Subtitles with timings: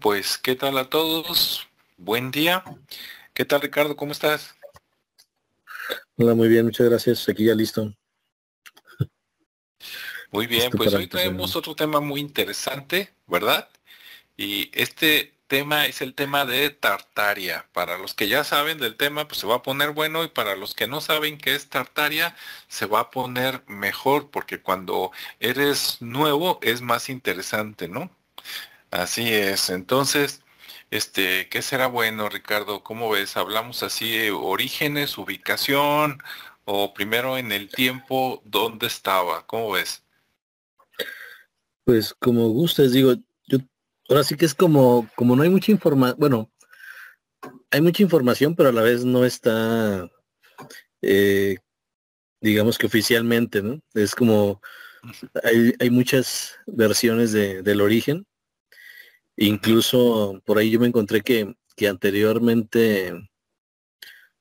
[0.00, 1.68] pues, ¿qué tal a todos?
[1.96, 2.64] Buen día.
[3.34, 3.96] ¿Qué tal, Ricardo?
[3.96, 4.54] ¿Cómo estás?
[6.16, 7.28] Hola, muy bien, muchas gracias.
[7.28, 7.94] Aquí ya listo.
[10.32, 13.68] Muy bien, pues hoy traemos otro tema muy interesante, ¿verdad?
[14.36, 17.66] Y este tema es el tema de Tartaria.
[17.72, 20.56] Para los que ya saben del tema, pues se va a poner bueno y para
[20.56, 22.36] los que no saben qué es Tartaria,
[22.68, 28.10] se va a poner mejor porque cuando eres nuevo es más interesante, ¿no?
[28.90, 29.70] Así es.
[29.70, 30.42] Entonces,
[30.90, 32.82] este, ¿qué será bueno, Ricardo?
[32.82, 33.36] ¿Cómo ves?
[33.36, 36.18] Hablamos así de orígenes, ubicación
[36.64, 39.46] o primero en el tiempo, ¿dónde estaba?
[39.46, 40.04] ¿Cómo ves?
[41.84, 43.14] Pues como gustes, digo,
[43.46, 43.58] yo
[44.08, 46.50] ahora sí que es como, como no hay mucha información, bueno,
[47.70, 50.08] hay mucha información, pero a la vez no está,
[51.02, 51.56] eh,
[52.40, 53.80] digamos que oficialmente, ¿no?
[53.94, 54.60] Es como,
[55.42, 58.26] hay, hay muchas versiones de, del origen
[59.42, 63.14] Incluso por ahí yo me encontré que, que anteriormente,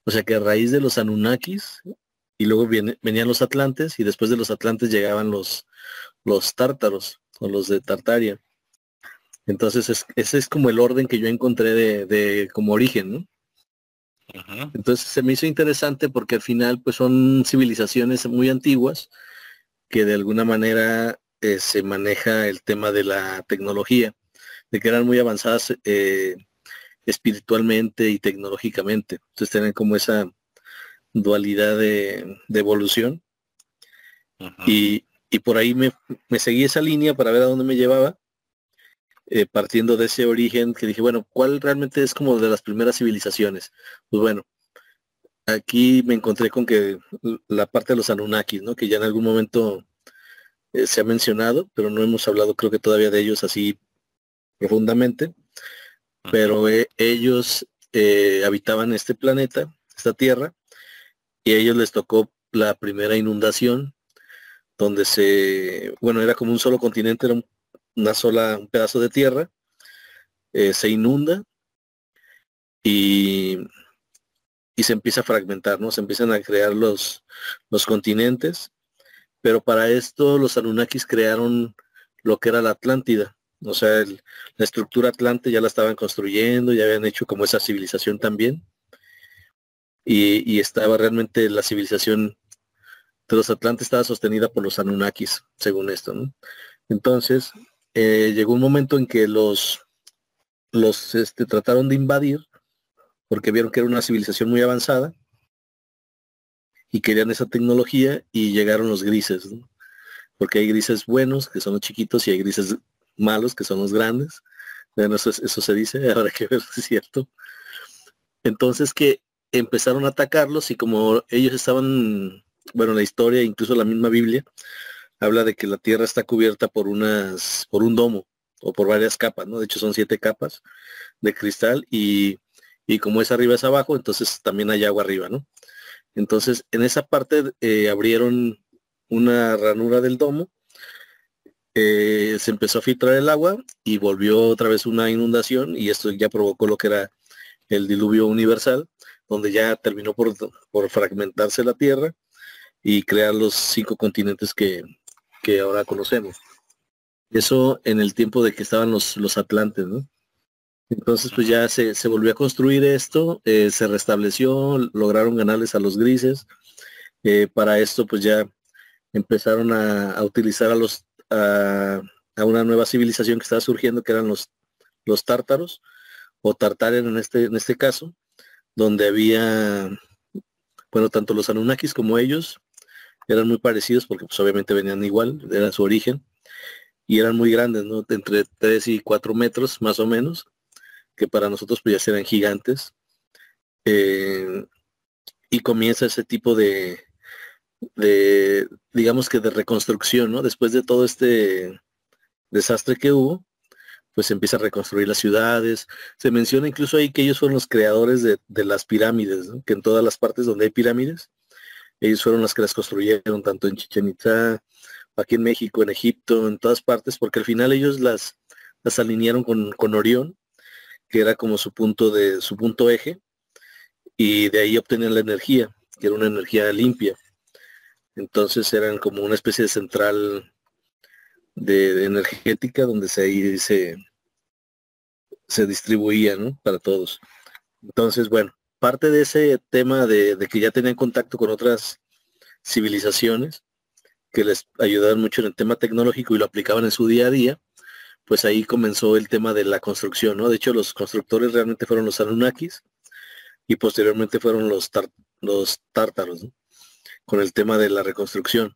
[0.03, 1.81] o sea que a raíz de los Anunnakis,
[2.38, 5.66] y luego venían los Atlantes, y después de los Atlantes llegaban los,
[6.25, 8.42] los tártaros, o los de Tartaria.
[9.45, 13.25] Entonces ese es como el orden que yo encontré de, de como origen, ¿no?
[14.73, 19.09] Entonces se me hizo interesante porque al final pues son civilizaciones muy antiguas
[19.89, 24.14] que de alguna manera eh, se maneja el tema de la tecnología
[24.71, 26.35] de que eran muy avanzadas eh,
[27.05, 29.15] espiritualmente y tecnológicamente.
[29.15, 30.29] Entonces tienen como esa
[31.13, 33.23] dualidad de, evolución.
[34.65, 35.05] y,
[35.43, 35.91] por ahí me,
[36.39, 38.17] seguí esa línea para ver a dónde me llevaba,
[39.27, 42.97] eh, partiendo de ese origen que dije, bueno, ¿cuál realmente es como de las primeras
[42.97, 43.71] civilizaciones?
[44.09, 44.45] Pues bueno,
[45.45, 46.99] aquí me encontré con que
[47.47, 48.75] la parte de los Anunnakis, ¿no?
[48.75, 49.85] Que ya en algún momento
[50.73, 53.77] eh, se ha mencionado, pero no hemos hablado creo que todavía de ellos así
[54.59, 55.33] profundamente,
[56.31, 60.53] pero eh, ellos eh, habitaban este planeta, esta tierra,
[61.43, 63.95] y a ellos les tocó la primera inundación,
[64.77, 67.42] donde se, bueno, era como un solo continente, era
[67.95, 69.49] una sola, un pedazo de tierra,
[70.53, 71.43] eh, se inunda
[72.83, 73.59] y,
[74.76, 75.91] y se empieza a fragmentar, ¿no?
[75.91, 77.23] Se empiezan a crear los,
[77.70, 78.71] los continentes,
[79.41, 81.76] pero para esto los Anunnakis crearon
[82.23, 86.86] lo que era la Atlántida, o sea, la estructura atlante ya la estaban construyendo, ya
[86.86, 88.64] habían hecho como esa civilización también.
[90.05, 92.37] Y, estaba realmente la civilización
[93.27, 96.14] de los atlantes estaba sostenida por los Anunnakis, según esto.
[96.89, 97.52] Entonces,
[97.93, 99.86] eh, llegó un momento en que los,
[100.71, 102.39] los este, trataron de invadir
[103.27, 105.14] porque vieron que era una civilización muy avanzada
[106.91, 109.47] y querían esa tecnología y llegaron los grises,
[110.37, 112.77] porque hay grises buenos, que son los chiquitos, y hay grises
[113.19, 114.41] malos, que son los grandes.
[114.95, 117.30] eso, eso se dice, habrá que ver si es cierto.
[118.43, 119.21] Entonces que
[119.52, 122.43] empezaron a atacarlos y como ellos estaban,
[122.73, 124.43] bueno, la historia, incluso la misma Biblia,
[125.19, 128.27] habla de que la tierra está cubierta por unas, por un domo
[128.62, 129.59] o por varias capas, ¿no?
[129.59, 130.62] De hecho son siete capas
[131.21, 132.39] de cristal y,
[132.88, 135.45] y como es arriba es abajo, entonces también hay agua arriba, ¿no?
[136.15, 138.59] Entonces en esa parte eh, abrieron
[139.09, 140.50] una ranura del domo
[141.81, 146.12] eh, se empezó a filtrar el agua y volvió otra vez una inundación y esto
[146.12, 147.12] ya provocó lo que era
[147.69, 148.89] el diluvio universal,
[149.29, 150.35] donde ya terminó por,
[150.89, 152.13] fragmentarse la Tierra
[152.83, 154.83] y crear los cinco continentes que,
[155.62, 156.38] ahora conocemos.
[157.29, 159.85] Eso en el tiempo de que estaban los, los Atlantes.
[160.89, 165.97] Entonces pues ya se, volvió a construir esto, eh, se restableció, lograron ganarles a los
[165.97, 166.45] grises.
[167.23, 168.50] Eh, para esto pues ya
[169.13, 172.01] empezaron a, a, utilizar a los a,
[172.38, 174.50] una nueva civilización que estaba surgiendo, que eran los,
[175.06, 175.81] los tártaros,
[176.41, 178.15] o tartarian en este, en este caso,
[178.75, 179.89] donde había,
[180.91, 182.59] bueno, tanto los Anunnakis como ellos
[183.27, 186.23] eran muy parecidos porque pues obviamente venían igual, era su origen,
[187.07, 188.05] y eran muy grandes, ¿no?
[188.09, 190.47] Entre 3 y 4 metros más o menos,
[191.15, 192.93] que para nosotros pues ya eran gigantes.
[193.85, 194.65] Eh,
[195.49, 197.08] y comienza ese tipo de,
[197.95, 200.41] de, digamos que de reconstrucción, ¿no?
[200.41, 201.79] Después de todo este
[202.51, 203.45] desastre que hubo,
[204.13, 205.87] pues se empieza a reconstruir las ciudades.
[206.17, 210.03] Se menciona incluso ahí que ellos fueron los creadores de, las pirámides, que en todas
[210.03, 211.29] las partes donde hay pirámides,
[211.99, 214.63] ellos fueron los que las construyeron, tanto en Chichen Itza,
[215.15, 218.37] aquí en México, en Egipto, en todas partes, porque al final ellos las,
[218.83, 220.37] las alinearon con, con Orión,
[221.09, 223.19] que era como su punto de, su punto eje,
[224.17, 227.15] y de ahí obtenían la energía, que era una energía limpia.
[228.19, 230.54] Entonces eran como una especie de central
[231.56, 233.95] de, energética donde se, se,
[235.48, 235.98] se
[236.38, 236.60] ¿no?
[236.62, 237.21] Para todos.
[237.81, 242.01] Entonces, bueno, parte de ese tema de, que ya tenían contacto con otras
[242.63, 243.63] civilizaciones
[244.31, 247.31] que les ayudaban mucho en el tema tecnológico y lo aplicaban en su día a
[247.31, 247.60] día,
[248.25, 250.50] pues ahí comenzó el tema de la construcción, ¿no?
[250.50, 252.83] De hecho, los constructores realmente fueron los Anunnakis
[253.68, 254.92] y posteriormente fueron los,
[255.42, 256.45] los tártaros,
[257.29, 258.75] Con el tema de la reconstrucción.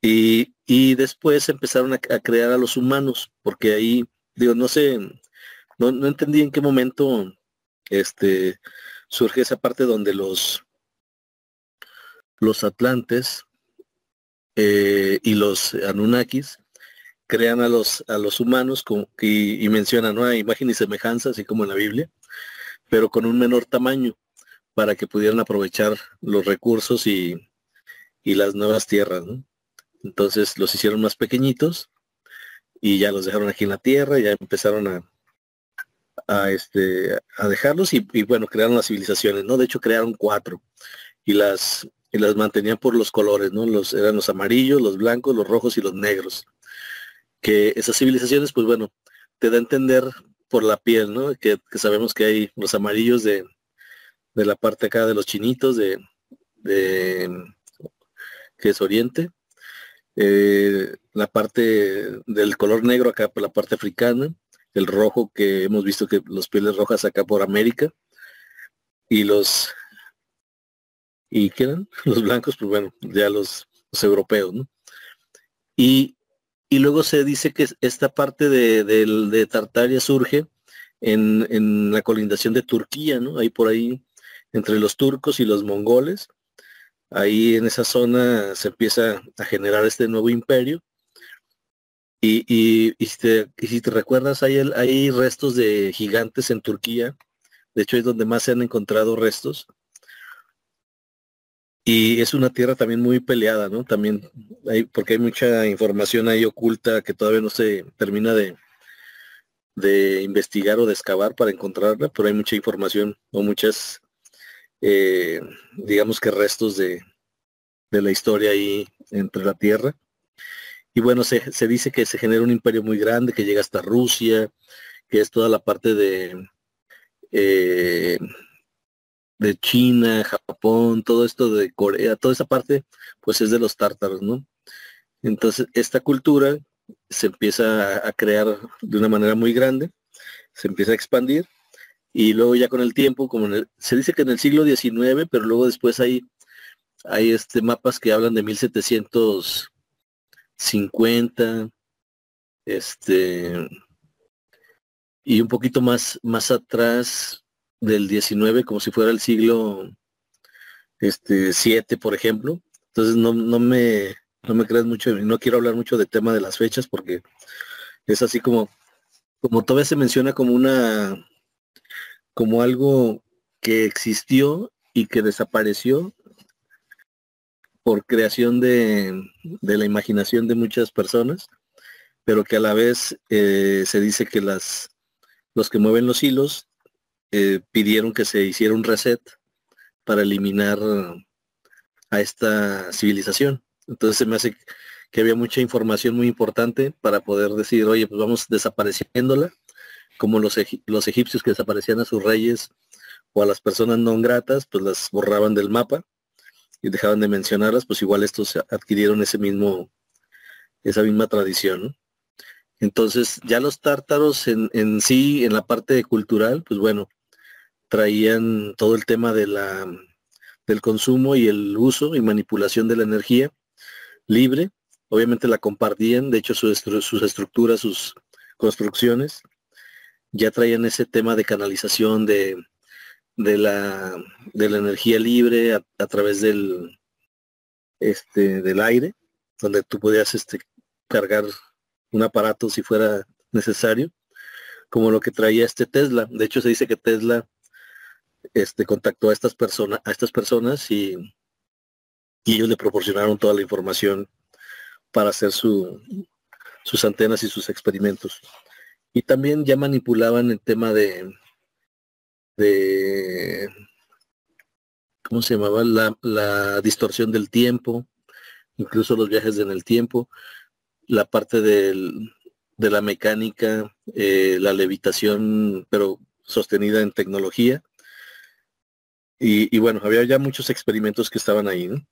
[0.00, 4.04] Y, después empezaron a, crear a los humanos, porque ahí,
[4.36, 4.96] digo, no sé,
[5.76, 7.34] no, no entendí en qué momento
[7.90, 8.60] este,
[9.08, 10.64] surge esa parte donde los,
[12.38, 13.44] los atlantes
[14.54, 16.58] eh, y los anunnakis
[17.26, 20.32] crean a los, a los humanos como, y, y, mencionan ¿no?
[20.32, 22.08] imagen y semejanza, así como en la Biblia,
[22.88, 24.16] pero con un menor tamaño
[24.74, 27.47] para que pudieran aprovechar los recursos y,
[28.28, 29.24] y las nuevas tierras.
[30.04, 31.88] Entonces los hicieron más pequeñitos
[32.78, 35.10] y ya los dejaron aquí en la tierra, ya empezaron a,
[36.26, 39.56] a, este, a dejarlos y, bueno, crearon las civilizaciones, ¿no?
[39.56, 40.60] De hecho crearon cuatro
[41.24, 43.64] y las, y las mantenían por los colores, ¿no?
[43.64, 46.44] Los, eran los amarillos, los blancos, los rojos y los negros.
[47.40, 48.92] Que esas civilizaciones, pues bueno,
[49.38, 50.04] te da a entender
[50.48, 51.34] por la piel, ¿no?
[51.34, 53.46] Que, sabemos que hay los amarillos de,
[54.34, 55.98] de, la parte acá de los chinitos, de,
[56.56, 57.30] de
[58.58, 59.30] que es oriente,
[60.16, 64.34] eh, la parte del color negro acá por la parte africana,
[64.74, 67.90] el rojo que hemos visto que los pieles rojas acá por América
[69.08, 69.68] y los
[71.30, 73.68] y quedan los blancos pues bueno ya los,
[74.02, 74.68] europeos ¿no?
[75.76, 76.16] y,
[76.68, 80.46] y, luego se dice que esta parte de, de, Tartaria surge
[81.00, 84.02] en, en, la colindación de Turquía no ahí por ahí
[84.52, 86.28] entre los turcos y los mongoles
[87.10, 90.82] ahí en esa zona se empieza a generar este nuevo imperio
[92.20, 92.44] y,
[92.98, 97.16] y, si te recuerdas, hay, hay restos de gigantes en Turquía.
[97.74, 99.68] De hecho, es donde más se han encontrado restos.
[101.84, 103.84] Y es una tierra también muy peleada, ¿no?
[103.84, 104.30] También
[104.68, 108.56] hay, porque hay mucha información ahí oculta que todavía no se termina de,
[109.74, 114.02] de investigar o de excavar para encontrarla, pero hay mucha información o muchas,
[114.80, 115.40] eh,
[115.76, 117.02] digamos que restos de,
[117.90, 119.96] de la historia ahí entre la tierra.
[120.94, 124.50] Y bueno, se, dice que se genera un imperio muy grande que llega hasta Rusia,
[125.08, 126.48] que es toda la parte de,
[127.30, 128.18] eh,
[129.38, 132.84] de China, Japón, todo esto de Corea, toda esa parte,
[133.20, 134.44] pues es de los tártaros, ¿no?
[135.22, 136.58] Entonces, esta cultura
[137.10, 139.90] se empieza a crear de una manera muy grande,
[140.52, 141.46] se empieza a expandir,
[142.12, 145.44] y luego ya con el tiempo, como se dice que en el siglo XIX, pero
[145.44, 146.22] luego después hay,
[147.04, 149.70] hay este, mapas que hablan de 1700
[150.56, 151.70] 50,
[152.66, 153.68] este,
[155.24, 157.44] y un poquito más, más atrás
[157.80, 159.90] del 19, como si fuera el siglo
[161.00, 162.60] este, 7, por ejemplo.
[162.88, 164.16] Entonces no, no me
[164.48, 167.22] no me creas mucho, no quiero hablar mucho del tema de las fechas porque
[168.06, 168.68] es así como,
[169.40, 171.16] como todavía se menciona como una,
[172.38, 173.20] como algo
[173.60, 176.14] que existió y que desapareció
[177.82, 179.24] por creación de,
[179.60, 181.48] la imaginación de muchas personas,
[182.22, 184.88] pero que a la vez eh, se dice que las,
[185.52, 186.68] los que mueven los hilos
[187.32, 189.20] eh, pidieron que se hiciera un reset
[190.04, 190.78] para eliminar
[192.08, 193.64] a esta civilización.
[193.88, 194.56] Entonces se me hace
[195.10, 199.52] que había mucha información muy importante para poder decir, oye, pues vamos desapareciéndola,
[200.18, 200.56] como los,
[200.86, 202.70] los egipcios que desaparecían a sus reyes
[203.32, 206.04] o a las personas no gratas, pues las borraban del mapa
[206.82, 209.90] y dejaban de mencionarlas, pues igual estos adquirieron ese mismo,
[210.84, 211.96] esa misma tradición.
[212.80, 217.08] Entonces, ya los tártaros en, en, sí, en la parte cultural, pues bueno,
[217.88, 219.86] traían todo el tema de la,
[220.66, 223.50] del consumo y el uso y manipulación de la energía
[224.26, 224.70] libre.
[225.08, 228.14] Obviamente la compartían, de hecho sus, sus estructuras, sus
[228.58, 229.42] construcciones,
[230.32, 232.56] ya traían ese tema de canalización, de,
[233.36, 234.16] de la,
[234.52, 236.98] de la energía libre a, través del,
[238.00, 239.14] este, del aire,
[239.60, 240.60] donde tú podías este,
[241.08, 241.44] cargar
[242.10, 244.10] un aparato si fuera necesario,
[244.90, 246.26] como lo que traía este Tesla.
[246.30, 247.48] De hecho, se dice que Tesla
[248.54, 251.16] este, contactó a estas personas, a estas personas y,
[252.44, 254.28] y ellos le proporcionaron toda la información
[255.12, 256.00] para hacer su,
[256.84, 258.40] sus antenas y sus experimentos.
[259.12, 261.34] Y también ya manipulaban el tema de,
[262.56, 263.68] de,
[265.22, 265.82] ¿cómo se llamaba?
[266.22, 268.06] La, distorsión del tiempo,
[268.76, 270.28] incluso los viajes en el tiempo,
[271.06, 272.32] la parte del,
[272.76, 277.82] de la mecánica, eh, la levitación, pero sostenida en tecnología.
[279.40, 281.86] Y, bueno, había ya muchos experimentos que estaban ahí.
[281.86, 282.04] ¿no?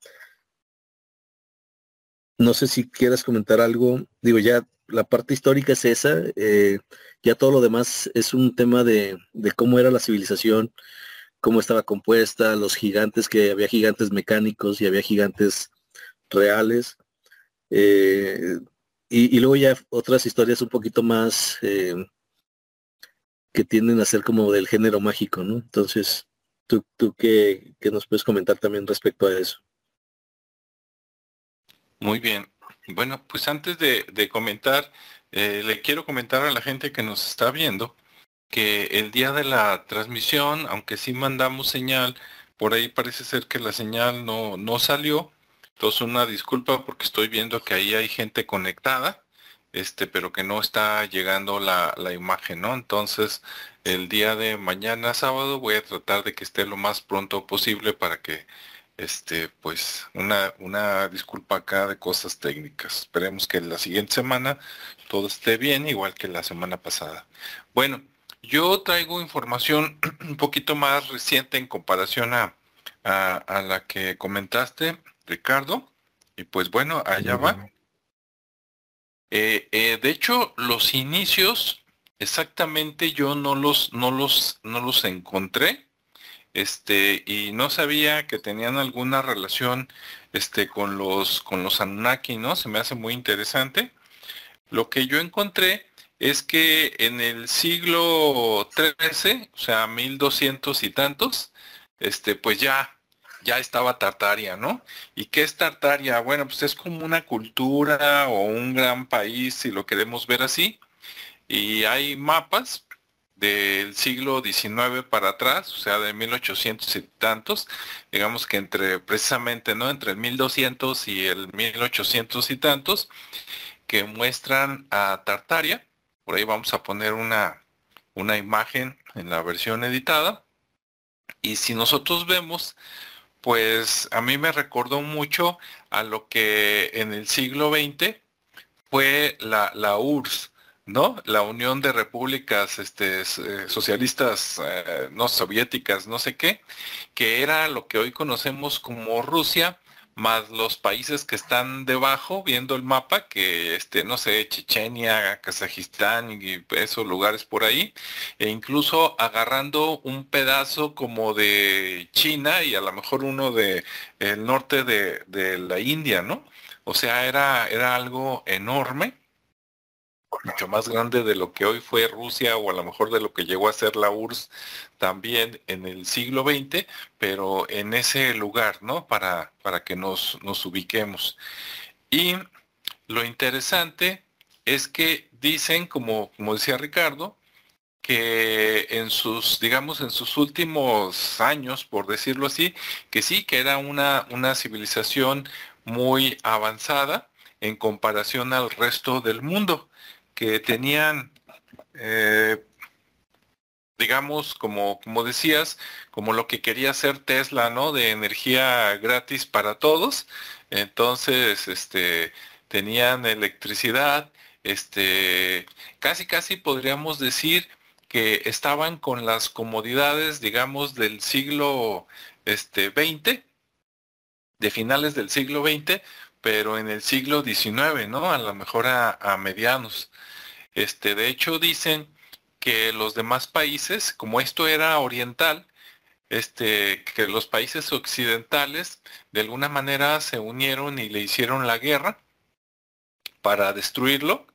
[2.38, 4.06] no sé si quieras comentar algo.
[4.20, 6.24] Digo, ya la parte histórica es esa.
[6.36, 6.78] Eh,
[7.22, 9.18] ya todo lo demás es un tema de,
[9.56, 10.72] cómo era la civilización,
[11.40, 15.70] cómo estaba compuesta, los gigantes, que había gigantes mecánicos y había gigantes
[16.30, 16.96] reales.
[17.70, 18.58] Eh,
[19.08, 21.94] y, luego ya otras historias un poquito más eh,
[23.52, 25.56] que tienden a ser como del género mágico, ¿no?
[25.56, 26.26] Entonces,
[26.66, 29.58] ¿tú, tú qué, nos puedes comentar también respecto a eso?
[32.00, 32.46] Muy bien.
[32.88, 34.92] Bueno, pues antes de, comentar,
[35.32, 37.96] eh, le quiero comentar a la gente que nos está viendo
[38.48, 42.16] que el día de la transmisión, aunque sí mandamos señal,
[42.56, 45.32] por ahí parece ser que la señal no, no salió.
[45.74, 49.24] Entonces una disculpa porque estoy viendo que ahí hay gente conectada,
[49.72, 52.74] este, pero que no está llegando la, la imagen, ¿no?
[52.74, 53.42] Entonces
[53.84, 57.92] el día de mañana sábado voy a tratar de que esté lo más pronto posible
[57.92, 58.46] para que
[58.96, 63.00] este, pues una, una disculpa acá de cosas técnicas.
[63.00, 64.58] Esperemos que la siguiente semana
[65.08, 67.26] todo esté bien, igual que la semana pasada.
[67.74, 68.02] Bueno,
[68.42, 72.54] yo traigo información un poquito más reciente en comparación a,
[73.04, 75.90] a, la que comentaste, Ricardo.
[76.36, 77.68] Y pues bueno, allá va.
[79.30, 81.84] Eh, eh, de hecho, los inicios
[82.18, 85.85] exactamente yo no los, no los, no los encontré.
[86.56, 89.92] Este, y no sabía que tenían alguna relación
[90.32, 92.38] este, con los, con los Anunnaki.
[92.56, 93.92] Se me hace muy interesante.
[94.70, 95.86] Lo que yo encontré
[96.18, 101.52] es que en el siglo XIII, o sea, 1200 y tantos,
[102.00, 102.96] este, pues ya,
[103.42, 104.82] ya estaba Tartaria, ¿no?
[105.14, 106.20] ¿Y qué es Tartaria?
[106.20, 110.80] Bueno, pues es como una cultura o un gran país, si lo queremos ver así.
[111.48, 112.85] Y hay mapas
[113.36, 117.68] del siglo XIX para atrás, o sea, de 1800 y tantos,
[118.12, 119.90] digamos que entre precisamente, ¿no?
[119.90, 123.08] Entre el 1200 y el 1800 y tantos,
[123.86, 125.86] que muestran a Tartaria
[126.26, 127.62] por ahí vamos a poner una,
[128.14, 130.44] una imagen en la versión editada.
[131.40, 132.76] Y si nosotros vemos,
[133.40, 138.16] pues a mí me recordó mucho a lo que en el siglo XX
[138.90, 140.52] fue la, la URSS,
[140.86, 141.16] ¿no?
[141.24, 146.60] La Unión de Repúblicas este, eh, Socialistas eh, no soviéticas, no sé qué,
[147.14, 149.78] que era lo que hoy conocemos como Rusia,
[150.14, 156.40] más los países que están debajo, viendo el mapa, que este, no sé, Chechenia, Kazajistán
[156.40, 157.92] y esos lugares por ahí,
[158.38, 163.84] e incluso agarrando un pedazo como de China y a lo mejor uno de
[164.18, 166.44] el norte de, de la India, ¿no?
[166.84, 169.14] O sea, era, era algo enorme
[170.44, 173.32] mucho más grande de lo que hoy fue Rusia o a lo mejor de lo
[173.32, 174.50] que llegó a ser la URSS
[174.98, 176.86] también en el siglo XX,
[177.18, 179.06] pero en ese lugar, ¿no?
[179.06, 181.36] Para, para que nos, nos ubiquemos.
[182.10, 182.34] Y
[183.08, 184.24] lo interesante
[184.64, 187.36] es que dicen, como, como decía Ricardo,
[188.02, 192.74] que en sus, digamos, en sus últimos años, por decirlo así,
[193.10, 195.48] que sí, que era una, una civilización
[195.84, 197.28] muy avanzada
[197.60, 199.88] en comparación al resto del mundo
[200.36, 201.32] que tenían,
[201.94, 202.64] eh,
[203.98, 205.78] digamos, como, como decías,
[206.10, 207.92] como lo que quería hacer Tesla, ¿no?
[207.92, 210.28] De energía gratis para todos.
[210.70, 212.32] Entonces, este,
[212.68, 214.32] tenían electricidad,
[214.64, 215.66] este,
[216.00, 217.68] casi, casi podríamos decir
[218.08, 222.06] que estaban con las comodidades, digamos, del siglo
[222.44, 223.44] este, 20,
[224.58, 226.00] de finales del siglo XX,
[226.40, 228.30] pero en el siglo XIX, ¿no?
[228.32, 230.10] A lo mejor a, medianos.
[230.74, 232.08] Este, de hecho, dicen
[232.60, 235.66] que los demás países, como esto era oriental,
[236.28, 239.02] este, que los países occidentales
[239.32, 242.18] de alguna manera se unieron y le hicieron la guerra
[243.42, 244.46] para destruirlo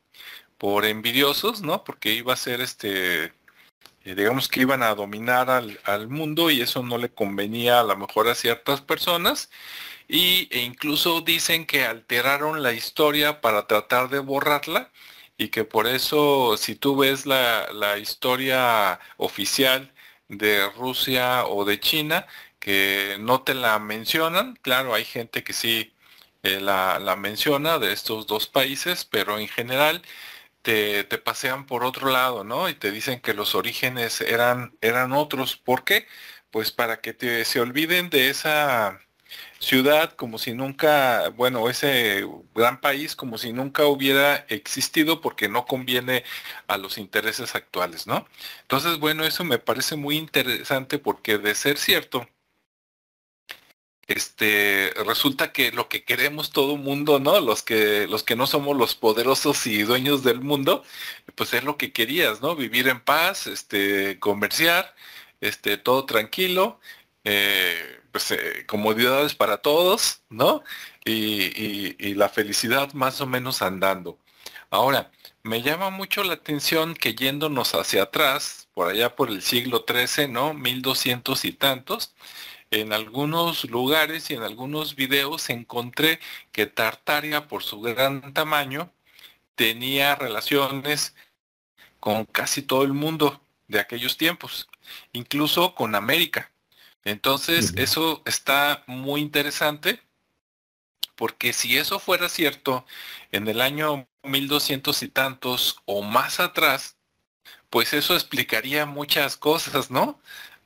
[0.57, 1.83] por envidiosos, ¿no?
[1.83, 3.33] Porque iba a ser este,
[4.03, 7.83] eh, digamos que iban a dominar al, al, mundo y eso no le convenía a
[7.83, 9.49] lo mejor a ciertas personas
[10.11, 14.91] y, e incluso dicen que alteraron la historia para tratar de borrarla
[15.37, 19.93] y que por eso si tú ves la, la historia oficial
[20.27, 22.27] de Rusia o de China,
[22.59, 25.93] que no te la mencionan, claro, hay gente que sí
[26.43, 30.01] eh, la, la, menciona de estos dos países, pero en general
[30.61, 32.69] te, te, pasean por otro lado, ¿no?
[32.69, 35.57] Y te dicen que los orígenes eran, eran otros.
[35.57, 36.07] ¿Por qué?
[36.51, 39.01] Pues para que te, se olviden de esa
[39.59, 45.65] ciudad como si nunca, bueno, ese gran país como si nunca hubiera existido porque no
[45.65, 46.23] conviene
[46.67, 48.27] a los intereses actuales, ¿no?
[48.63, 52.27] Entonces, bueno, eso me parece muy interesante porque de ser cierto,
[54.07, 57.39] este resulta que lo que queremos todo mundo, ¿no?
[57.39, 60.83] Los que los que no somos los poderosos y dueños del mundo,
[61.35, 62.55] pues es lo que querías, ¿no?
[62.55, 64.95] Vivir en paz, este comerciar,
[65.41, 66.79] este todo tranquilo,
[67.23, 70.63] eh, pues eh, comodidades para todos, ¿no?
[71.05, 74.19] Y, y la felicidad más o menos andando.
[74.69, 75.11] Ahora,
[75.43, 80.27] me llama mucho la atención que yéndonos hacia atrás, por allá por el siglo XIII,
[80.27, 80.53] ¿no?
[80.53, 82.13] 1200 y tantos,
[82.71, 86.19] en algunos lugares y en algunos videos encontré
[86.51, 88.91] que Tartaria, por su gran tamaño,
[89.55, 91.15] tenía relaciones
[91.99, 94.69] con casi todo el mundo de aquellos tiempos,
[95.13, 96.51] incluso con América.
[97.03, 100.01] Entonces, eso está muy interesante
[101.15, 102.85] porque si eso fuera cierto,
[103.31, 106.97] en el año 1200 y tantos o más atrás,
[107.69, 110.19] pues eso explicaría muchas cosas, ¿no?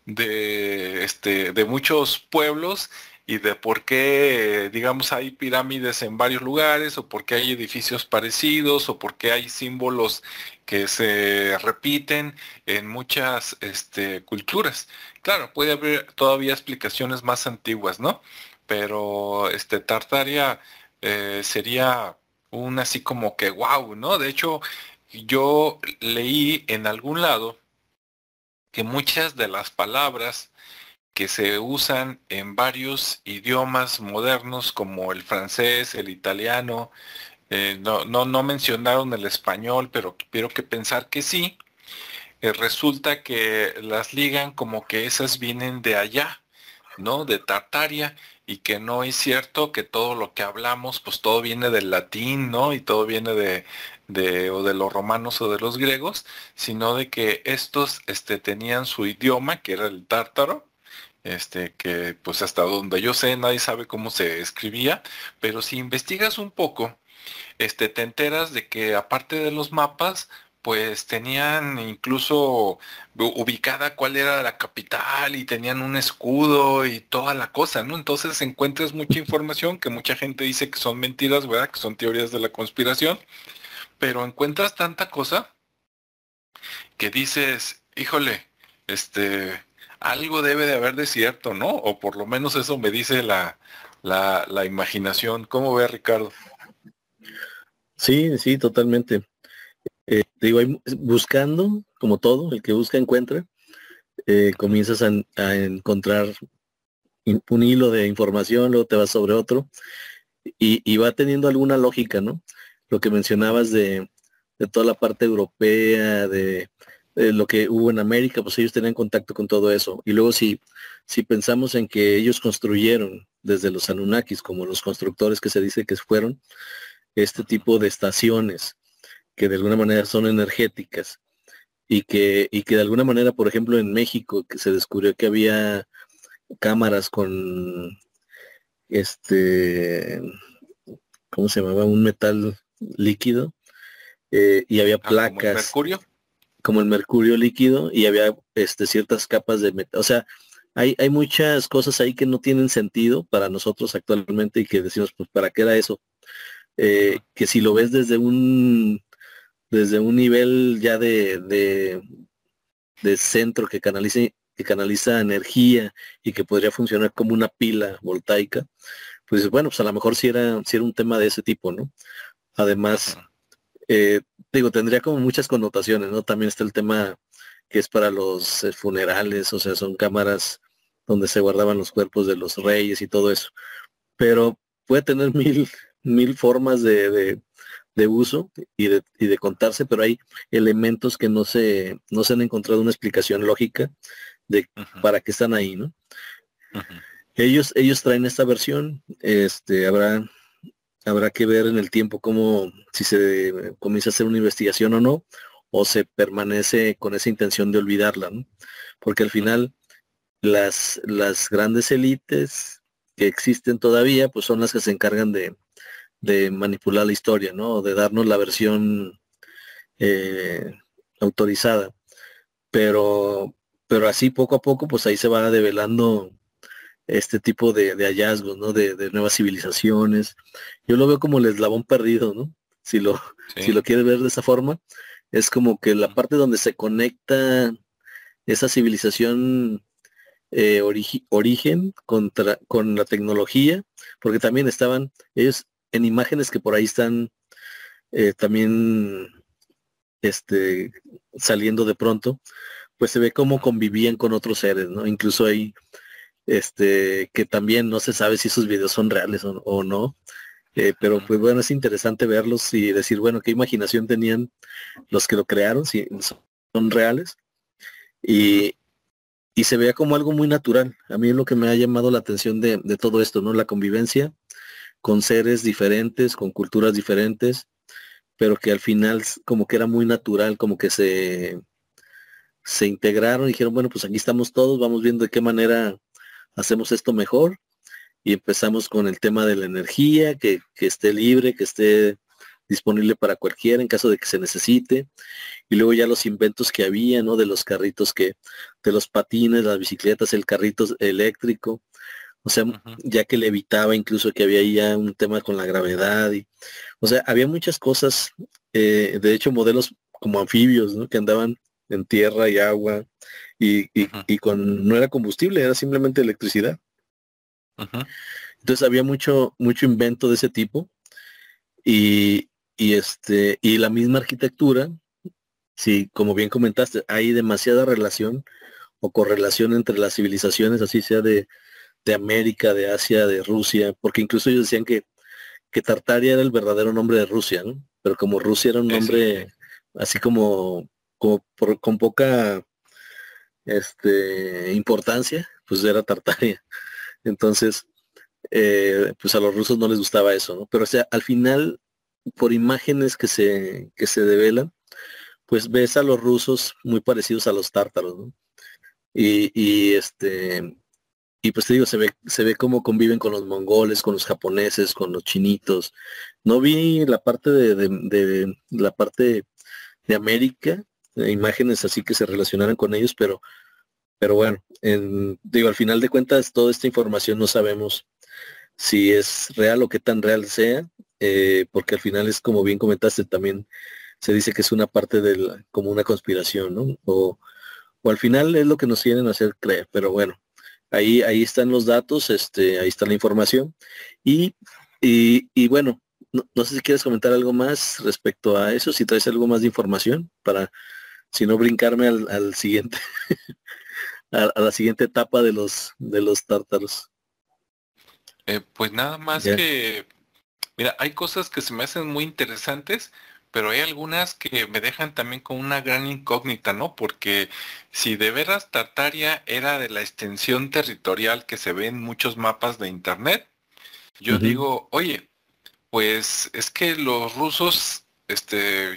[0.06, 2.90] de, este, de muchos pueblos
[3.28, 8.06] y de por qué, digamos, hay pirámides en varios lugares, o por qué hay edificios
[8.06, 10.24] parecidos, o por qué hay símbolos
[10.66, 14.88] que se repiten en muchas este, culturas.
[15.22, 18.22] Claro, puede haber todavía explicaciones más antiguas, ¿no?
[18.68, 20.60] Pero este, Tartaria
[21.02, 22.18] eh, sería
[22.52, 24.18] un así como que wow, ¿no?
[24.18, 24.62] De hecho,
[25.12, 27.58] yo leí en algún lado
[28.72, 30.52] que muchas de las palabras
[31.16, 36.92] que se usan en varios idiomas modernos como el francés, el italiano,
[37.50, 41.58] eh, no, no, no, mencionaron el español, pero quiero que pensar que sí,
[42.42, 46.42] eh, resulta que las ligan como que esas vienen de allá,
[46.98, 47.26] ¿no?
[47.26, 51.70] De Tartaria, y que no es cierto que todo lo que hablamos, pues todo viene
[51.70, 52.74] del latín, ¿no?
[52.74, 53.66] Y todo viene de,
[54.08, 58.86] de, o de los romanos o de los griegos, sino de que estos este, tenían
[58.86, 60.65] su idioma, que era el tártaro,
[61.26, 65.04] este, que pues hasta donde yo sé nadie sabe cómo se escribía,
[65.42, 66.98] pero si investigas un poco,
[67.60, 70.30] este, te enteras de que aparte de los mapas,
[70.62, 72.80] pues tenían incluso
[73.16, 77.96] ubicada cuál era la capital y tenían un escudo y toda la cosa, ¿no?
[77.96, 81.70] Entonces encuentras mucha información que mucha gente dice que son mentiras, ¿verdad?
[81.72, 83.20] Que son teorías de la conspiración,
[84.00, 85.56] pero encuentras tanta cosa
[86.98, 88.48] que dices, híjole,
[88.88, 89.65] este,
[90.06, 91.70] algo debe de haber de cierto, ¿no?
[91.70, 93.58] O por lo menos eso me dice la,
[94.04, 95.46] la, la imaginación.
[95.46, 96.32] ¿Cómo ve Ricardo?
[97.98, 99.24] Sí, sí, totalmente.
[100.08, 100.60] Eh, digo,
[101.00, 103.46] buscando, como todo, el que busca encuentra,
[104.28, 106.28] eh, comienzas a, encontrar
[107.50, 109.68] un hilo de información, luego te vas sobre otro,
[110.60, 112.44] y, va teniendo alguna lógica, ¿no?
[112.90, 114.10] Lo que mencionabas de,
[114.72, 116.70] toda la parte europea, de,
[117.16, 120.02] lo que hubo en América, pues ellos tenían contacto con todo eso.
[120.06, 120.60] Y luego si,
[121.06, 125.86] si pensamos en que ellos construyeron desde los Anunnakis, como los constructores que se dice
[125.86, 126.42] que fueron,
[127.16, 128.76] este tipo de estaciones
[129.36, 131.20] que de alguna manera son energéticas
[131.88, 135.28] y que, y que de alguna manera, por ejemplo, en México, que se descubrió que
[135.28, 135.88] había
[136.60, 137.98] cámaras con
[138.90, 140.22] este,
[141.30, 141.86] ¿cómo se llamaba?
[141.86, 143.54] Un metal líquido
[144.32, 145.24] eh, y había placas.
[145.24, 146.00] Ah, como el mercurio.
[146.66, 150.00] Como el mercurio líquido y había este, ciertas capas de metal.
[150.00, 150.26] O sea,
[150.74, 155.12] hay, hay muchas cosas ahí que no tienen sentido para nosotros actualmente y que decimos,
[155.16, 156.02] pues, ¿para qué era eso?
[156.78, 159.02] Eh, que si lo ves desde un
[159.70, 161.40] desde un nivel ya de,
[163.02, 168.66] de, centro que canalice que canaliza energía y que podría funcionar como una pila voltaica,
[169.28, 171.72] pues bueno, pues a lo mejor si era, si era un tema de ese tipo,
[171.72, 171.92] ¿no?
[172.56, 173.18] Además,
[173.88, 174.22] eh,
[174.56, 176.24] digo, tendría como muchas connotaciones, ¿no?
[176.24, 177.18] También está el tema
[177.70, 180.62] que es para los eh, funerales, o sea, son cámaras
[181.08, 183.50] donde se guardaban los cuerpos de los reyes y todo eso.
[184.18, 185.70] Pero puede tener mil,
[186.04, 187.42] mil formas de,
[187.96, 190.20] de uso y de, y de contarse, pero hay
[190.52, 193.92] elementos que no se, no se han encontrado una explicación lógica
[194.48, 194.70] de
[195.02, 195.94] para qué están ahí, ¿no?
[197.36, 200.30] Ellos, ellos traen esta versión, este, habrá,
[201.06, 205.02] habrá que ver en el tiempo cómo, si se comienza a hacer una investigación o
[205.02, 205.26] no,
[205.72, 208.46] o se permanece con esa intención de olvidarla, ¿no?
[209.00, 209.74] Porque al final
[210.42, 212.82] las, las grandes élites
[213.16, 215.56] que existen todavía, pues son las que se encargan de,
[216.22, 217.82] de manipular la historia, ¿no?
[217.82, 219.20] De darnos la versión
[220.00, 220.74] eh,
[221.22, 221.92] autorizada.
[222.72, 223.56] Pero,
[223.88, 226.32] pero así poco a poco, pues ahí se va develando
[227.08, 228.74] este tipo de, hallazgos, ¿no?
[228.74, 230.36] De, nuevas civilizaciones.
[230.88, 232.54] Yo lo veo como el eslabón perdido, ¿no?
[232.82, 233.20] Si lo,
[233.56, 234.80] si lo quieres ver de esa forma,
[235.32, 237.74] es como que la parte donde se conecta
[238.46, 239.84] esa civilización
[240.52, 240.82] eh,
[241.30, 243.84] origen contra, con la tecnología,
[244.22, 247.32] porque también estaban ellos en imágenes que por ahí están
[248.12, 249.28] eh, también
[250.22, 250.92] este,
[251.36, 252.40] saliendo de pronto,
[252.98, 255.06] pues se ve cómo convivían con otros seres, ¿no?
[255.08, 255.74] Incluso hay
[256.46, 260.16] este, que también no se sabe si esos videos son reales o, no.
[260.76, 264.52] Eh, pero pues bueno, es interesante verlos y decir, bueno, qué imaginación tenían
[265.10, 266.08] los que lo crearon, si
[266.74, 267.38] son reales.
[268.22, 268.76] Y,
[269.56, 270.96] y se vea como algo muy natural.
[271.10, 273.54] A mí es lo que me ha llamado la atención de, de, todo esto, ¿no?
[273.54, 274.34] La convivencia
[275.02, 277.68] con seres diferentes, con culturas diferentes,
[278.38, 281.62] pero que al final como que era muy natural, como que se,
[282.64, 285.98] se integraron y dijeron, bueno, pues aquí estamos todos, vamos viendo de qué manera
[286.56, 287.60] hacemos esto mejor
[288.24, 292.18] y empezamos con el tema de la energía, que, esté libre, que esté
[292.68, 295.08] disponible para cualquiera en caso de que se necesite.
[295.70, 297.36] Y luego ya los inventos que había, ¿no?
[297.38, 298.34] De los carritos que,
[298.84, 301.84] de los patines, las bicicletas, el carrito eléctrico.
[302.42, 302.66] O sea,
[303.04, 306.32] ya que le evitaba incluso que había ya un tema con la gravedad.
[306.32, 306.48] Y,
[307.00, 308.32] o sea, había muchas cosas,
[308.74, 311.08] eh, de hecho, modelos como anfibios, ¿no?
[311.08, 311.58] Que andaban
[311.90, 313.06] en tierra y agua
[313.60, 313.90] y,
[314.40, 316.80] con no era combustible, era simplemente electricidad.
[318.60, 320.90] Entonces había mucho, mucho invento de ese tipo
[321.84, 324.90] y, este, y la misma arquitectura,
[325.76, 328.44] sí, como bien comentaste, hay demasiada relación
[329.00, 331.48] o correlación entre las civilizaciones, así sea de,
[332.06, 335.04] de América, de Asia, de Rusia, porque incluso ellos decían que,
[335.72, 337.82] que Tartaria era el verdadero nombre de Rusia, ¿no?
[338.02, 339.48] Pero como Rusia era un nombre
[339.96, 340.88] así como,
[341.26, 342.66] como con poca
[343.66, 346.64] este, importancia, pues era Tartaria.
[347.24, 347.88] Entonces,
[348.52, 350.68] eh, pues a los rusos no les gustaba eso, ¿no?
[350.68, 351.80] Pero o sea, al final,
[352.36, 354.74] por imágenes que se, que se develan,
[355.48, 358.16] pues ves a los rusos muy parecidos a los tártaros.
[359.14, 360.78] Y, y este,
[361.42, 364.26] y pues te digo, se ve, se ve cómo conviven con los mongoles, con los
[364.26, 365.94] japoneses, con los chinitos.
[366.44, 369.44] No vi la parte de la parte
[370.08, 370.84] de América,
[371.16, 373.42] imágenes así que se relacionaran con ellos, pero,
[374.20, 374.64] pero bueno,
[375.44, 378.08] digo, al final de cuentas, toda esta información no sabemos
[378.78, 382.80] si es real o qué tan real sea, eh, porque al final es como bien
[382.80, 383.68] comentaste, también
[384.20, 386.98] se dice que es una parte de como una conspiración, ¿no?
[387.06, 387.40] O,
[388.02, 390.40] o al final es lo que nos quieren hacer creer, pero bueno,
[390.92, 393.76] ahí, ahí están los datos, este, ahí está la información.
[394.24, 394.56] Y,
[395.02, 396.02] y, y bueno,
[396.32, 399.68] no, sé si quieres comentar algo más respecto a eso, si traes algo más de
[399.68, 400.72] información para
[401.36, 402.98] si no brincarme al, siguiente,
[404.32, 407.12] a, la siguiente etapa de los, de los tártaros.
[408.46, 410.08] Eh, pues nada más que,
[410.78, 413.12] mira, hay cosas que se me hacen muy interesantes,
[413.52, 416.96] pero hay algunas que me dejan también con una gran incógnita, ¿no?
[416.96, 417.50] Porque
[417.92, 422.78] si de veras Tartaria era de la extensión territorial que se ve en muchos mapas
[422.78, 423.50] de internet,
[424.22, 425.30] yo digo, oye,
[425.90, 428.96] pues es que los rusos, este,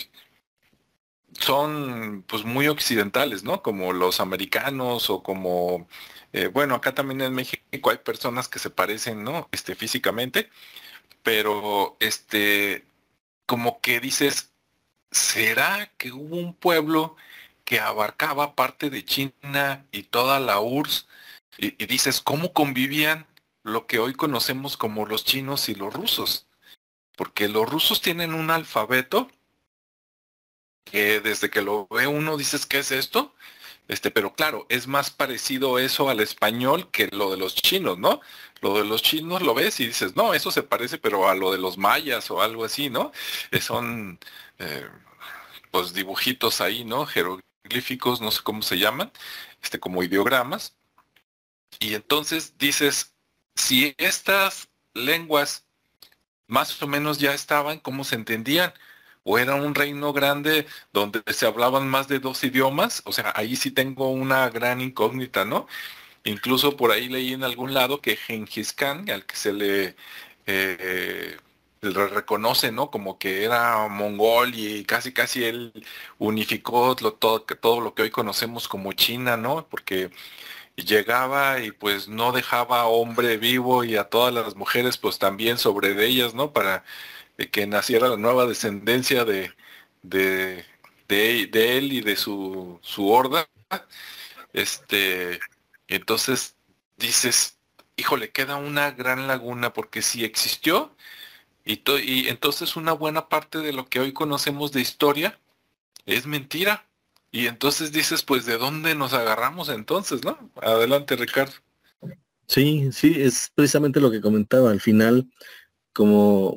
[1.32, 3.62] son pues muy occidentales, ¿no?
[3.62, 5.88] Como los americanos o como,
[6.32, 9.48] eh, bueno, acá también en México hay personas que se parecen, ¿no?
[9.52, 10.50] Este, físicamente,
[11.22, 12.86] pero este,
[13.46, 14.52] como que dices,
[15.10, 17.16] ¿será que hubo un pueblo
[17.64, 21.08] que abarcaba parte de China y toda la URSS?
[21.58, 23.26] Y, y dices, ¿cómo convivían
[23.64, 26.46] lo que hoy conocemos como los chinos y los rusos?
[27.16, 29.28] Porque los rusos tienen un alfabeto
[30.90, 33.34] que desde que lo ve uno dices, ¿qué es esto?
[33.88, 38.20] Este, pero claro, es más parecido eso al español que lo de los chinos, ¿no?
[38.60, 41.52] Lo de los chinos lo ves y dices, no, eso se parece, pero a lo
[41.52, 43.12] de los mayas o algo así, ¿no?
[43.50, 44.18] Eh, son,
[44.58, 44.86] eh,
[45.70, 47.06] pues, dibujitos ahí, ¿no?
[47.06, 49.12] Jeroglíficos, no sé cómo se llaman,
[49.62, 50.76] este, como ideogramas.
[51.80, 53.14] Y entonces dices,
[53.54, 55.64] si estas lenguas
[56.46, 58.72] más o menos ya estaban, ¿cómo se entendían?
[59.28, 63.56] O era un reino grande donde se hablaban más de dos idiomas, o sea, ahí
[63.56, 65.66] sí tengo una gran incógnita, ¿no?
[66.24, 69.96] Incluso por ahí leí en algún lado que Genghis Khan, al que se le,
[70.46, 71.36] eh,
[71.82, 72.90] reconoce, ¿no?
[72.90, 75.72] Como que era mongol y casi casi él
[76.18, 79.68] unificó todo, todo lo que hoy conocemos como China, ¿no?
[79.68, 80.10] Porque
[80.76, 85.94] llegaba y pues no dejaba hombre vivo y a todas las mujeres pues también sobre
[85.94, 86.52] de ellas, ¿no?
[86.52, 86.84] Para
[87.38, 89.52] de que naciera la nueva descendencia de,
[90.02, 90.64] de,
[91.08, 93.48] de, él y de su, su horda.
[94.52, 95.40] Este,
[95.86, 96.56] entonces
[96.96, 97.58] dices,
[97.96, 100.94] híjole, queda una gran laguna porque si existió
[101.64, 105.38] y, y entonces una buena parte de lo que hoy conocemos de historia
[106.06, 106.84] es mentira.
[107.30, 110.50] Y entonces dices, pues, ¿de dónde nos agarramos entonces, no?
[110.62, 111.52] Adelante, Ricardo.
[112.46, 114.70] Sí, sí, es precisamente lo que comentaba.
[114.70, 115.28] Al final,
[115.92, 116.56] como,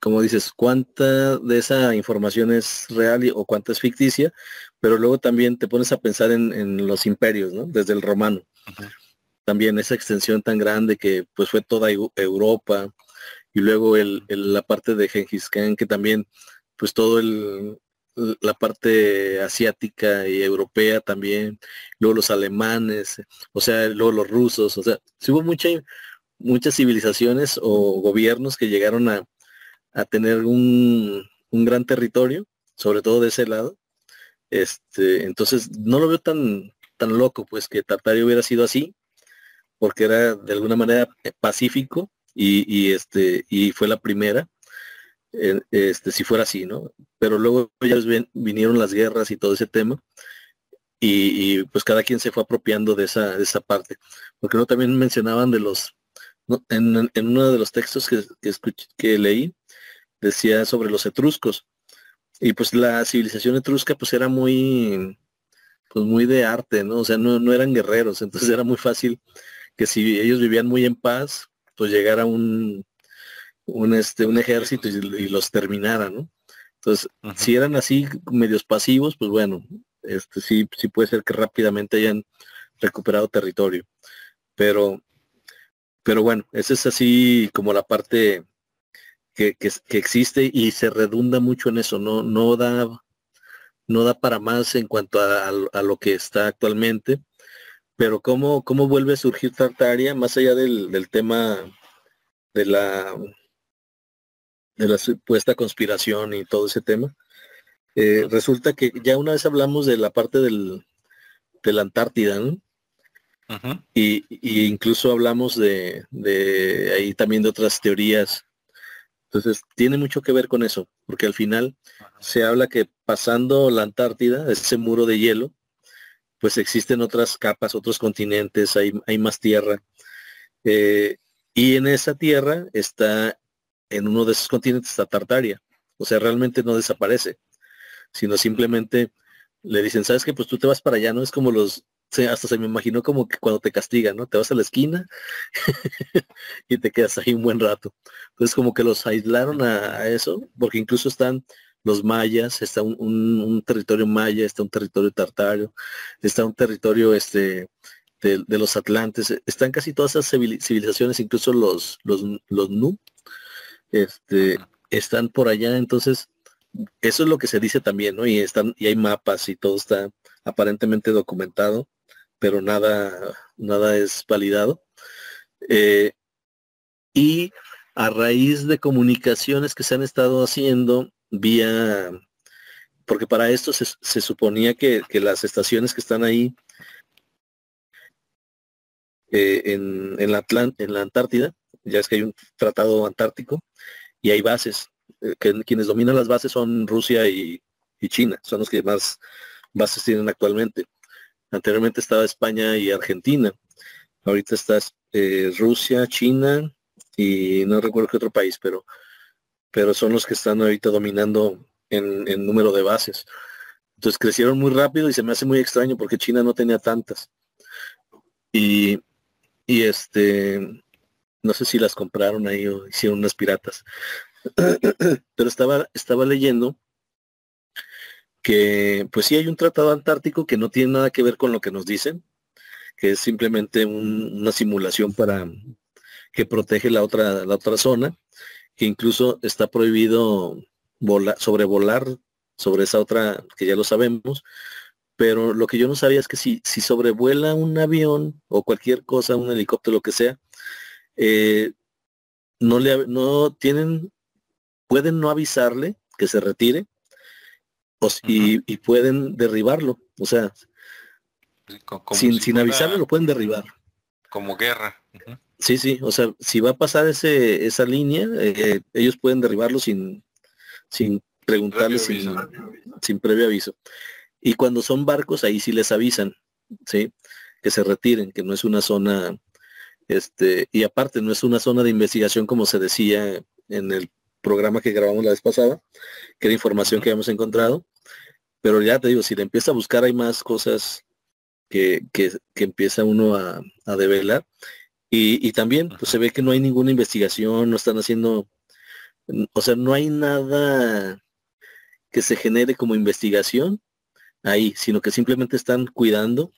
[0.00, 4.32] como dices, cuánta de esa información es real o cuánta es ficticia,
[4.80, 7.64] pero luego también te pones a pensar en, los imperios, ¿no?
[7.66, 8.42] Desde el romano.
[9.44, 12.88] También esa extensión tan grande que pues fue toda Europa
[13.52, 16.26] y luego el, la parte de Genghis Khan que también
[16.76, 17.78] pues todo el,
[18.40, 21.58] la parte asiática y europea también,
[21.98, 25.68] luego los alemanes, o sea, luego los rusos, o sea, hubo mucha,
[26.38, 29.24] muchas civilizaciones o gobiernos que llegaron a,
[30.10, 32.46] tener un, gran territorio,
[32.76, 33.76] sobre todo de ese lado.
[34.50, 38.94] Este, entonces no lo veo tan, tan loco, pues que Tartaria hubiera sido así,
[39.78, 41.08] porque era de alguna manera
[41.40, 44.48] pacífico y, este, y fue la primera
[45.70, 46.92] este, si fuera así, ¿no?
[47.18, 47.96] Pero luego ya
[48.32, 50.00] vinieron las guerras y todo ese tema,
[51.00, 53.96] y, pues cada quien se fue apropiando de esa, de esa parte.
[54.40, 55.94] Porque no también mencionaban de los,
[56.68, 58.24] en, uno de los textos que,
[58.96, 59.54] que leí,
[60.20, 61.66] decía sobre los etruscos.
[62.40, 65.18] Y pues la civilización etrusca pues era muy,
[65.90, 66.98] pues muy de arte, ¿no?
[66.98, 69.20] O sea, no, no eran guerreros, entonces era muy fácil
[69.76, 72.84] que si ellos vivían muy en paz, pues llegara un,
[73.66, 76.28] un, este, un ejército y, los terminara, ¿no?
[76.76, 79.64] Entonces, si eran así medios pasivos, pues bueno,
[80.02, 82.24] este sí, sí puede ser que rápidamente hayan
[82.80, 83.84] recuperado territorio.
[84.54, 85.00] Pero,
[86.02, 88.44] pero bueno, esa es así como la parte
[89.38, 92.88] que, que, existe y se redunda mucho en eso, no, no da,
[93.86, 97.20] no da para más en cuanto a, a, lo que está actualmente.
[97.94, 101.58] Pero cómo, cómo vuelve a surgir Tartaria, más allá del, del tema
[102.52, 103.16] de la
[104.76, 107.14] de la supuesta conspiración y todo ese tema.
[107.94, 110.84] Eh, resulta que ya una vez hablamos de la parte del,
[111.62, 112.60] de la Antártida, ¿no?
[113.94, 114.24] y,
[114.66, 118.47] incluso hablamos de, de, ahí también de otras teorías.
[119.30, 121.76] Entonces, tiene mucho que ver con eso, porque al final
[122.18, 125.52] se habla que pasando la Antártida, ese muro de hielo,
[126.40, 129.82] pues existen otras capas, otros continentes, hay, hay más tierra.
[130.64, 131.18] Eh,
[131.52, 133.38] y en esa tierra está
[133.90, 135.60] en uno de esos continentes está Tartaria.
[135.98, 137.38] O sea, realmente no desaparece,
[138.12, 139.12] sino simplemente
[139.62, 140.32] le dicen, ¿sabes qué?
[140.32, 141.22] Pues tú te vas para allá, ¿no?
[141.22, 141.84] Es como los,
[142.30, 144.26] hasta se me imaginó como que cuando te castigan, ¿no?
[144.26, 145.06] Te vas a la esquina
[146.68, 147.94] y te quedas ahí un buen rato.
[148.30, 151.44] Entonces como que los aislaron a, eso, porque incluso están
[151.84, 155.74] los mayas, está un, territorio maya, está un territorio tartario,
[156.22, 157.68] está un territorio este
[158.20, 162.98] de, los atlantes, están casi todas esas civilizaciones, incluso los, los, los nu,
[163.92, 164.58] este,
[164.90, 166.28] están por allá, entonces
[167.00, 168.26] eso es lo que se dice también, ¿no?
[168.26, 170.10] Y están, y hay mapas y todo está
[170.44, 171.88] aparentemente documentado,
[172.38, 174.82] pero nada, nada es validado.
[175.68, 176.12] Eh,
[177.14, 177.52] y
[177.94, 182.10] a raíz de comunicaciones que se han estado haciendo vía,
[183.06, 186.54] porque para esto se, suponía que, las estaciones que están ahí
[189.32, 190.44] eh, en, en, la
[190.78, 193.60] en la Antártida, ya es que hay un tratado antártico
[194.20, 194.90] y hay bases.
[195.20, 197.60] Eh, que, quienes dominan las bases son Rusia y,
[198.08, 199.18] China, son los que más
[199.72, 200.84] bases tienen actualmente.
[201.50, 203.52] Anteriormente estaba España y Argentina.
[204.24, 204.78] Ahorita está
[205.12, 206.72] eh, Rusia, China
[207.16, 208.84] y no recuerdo qué otro país, pero,
[209.70, 213.26] pero son los que están ahorita dominando en, en número de bases.
[213.96, 217.30] Entonces crecieron muy rápido y se me hace muy extraño porque China no tenía tantas.
[218.52, 218.98] Y,
[219.66, 220.82] y este
[221.42, 223.84] no sé si las compraron ahí o hicieron unas piratas.
[224.54, 226.76] Pero estaba, estaba leyendo
[228.42, 231.60] que pues sí hay un tratado antártico que no tiene nada que ver con lo
[231.60, 232.24] que nos dicen,
[232.96, 235.48] que es simplemente una simulación para
[236.32, 238.16] que protege la otra, la otra zona,
[238.76, 240.56] que incluso está prohibido
[241.00, 242.06] volar, sobrevolar
[242.56, 244.44] sobre esa otra, que ya lo sabemos,
[245.16, 249.04] pero lo que yo no sabía es que si, si sobrevuela un avión o cualquier
[249.04, 250.38] cosa, un helicóptero, lo que sea,
[251.16, 251.72] eh,
[252.60, 254.12] no le no tienen,
[254.86, 256.86] pueden no avisarle que se retire
[258.00, 259.98] o, y, pueden derribarlo.
[260.18, 260.52] O sea,
[262.12, 263.64] sin, sin avisarle lo pueden derribar.
[264.30, 265.02] Como guerra.
[265.58, 269.80] Sí, sí, o sea, si va a pasar ese, esa línea, eh, ellos pueden derribarlo
[269.80, 270.22] sin,
[270.88, 272.36] sin preguntarle, sin,
[273.02, 273.74] sin, previo aviso.
[274.40, 276.34] Y cuando son barcos, ahí sí les avisan,
[276.86, 277.12] ¿sí?
[277.62, 279.36] Que se retiren, que no es una zona
[280.06, 284.80] Este, y aparte no es una zona de investigación como se decía en el programa
[284.80, 285.80] que grabamos la vez pasada,
[286.38, 287.84] que era información que habíamos encontrado.
[288.60, 291.04] Pero ya te digo, si le empieza a buscar hay más cosas
[291.68, 294.46] que, que, empieza uno a, a develar.
[295.10, 298.48] Y, y también pues, se ve que no hay ninguna investigación, no están haciendo,
[299.52, 301.22] o sea, no hay nada
[302.10, 303.80] que se genere como investigación
[304.42, 306.52] ahí, sino que simplemente están cuidando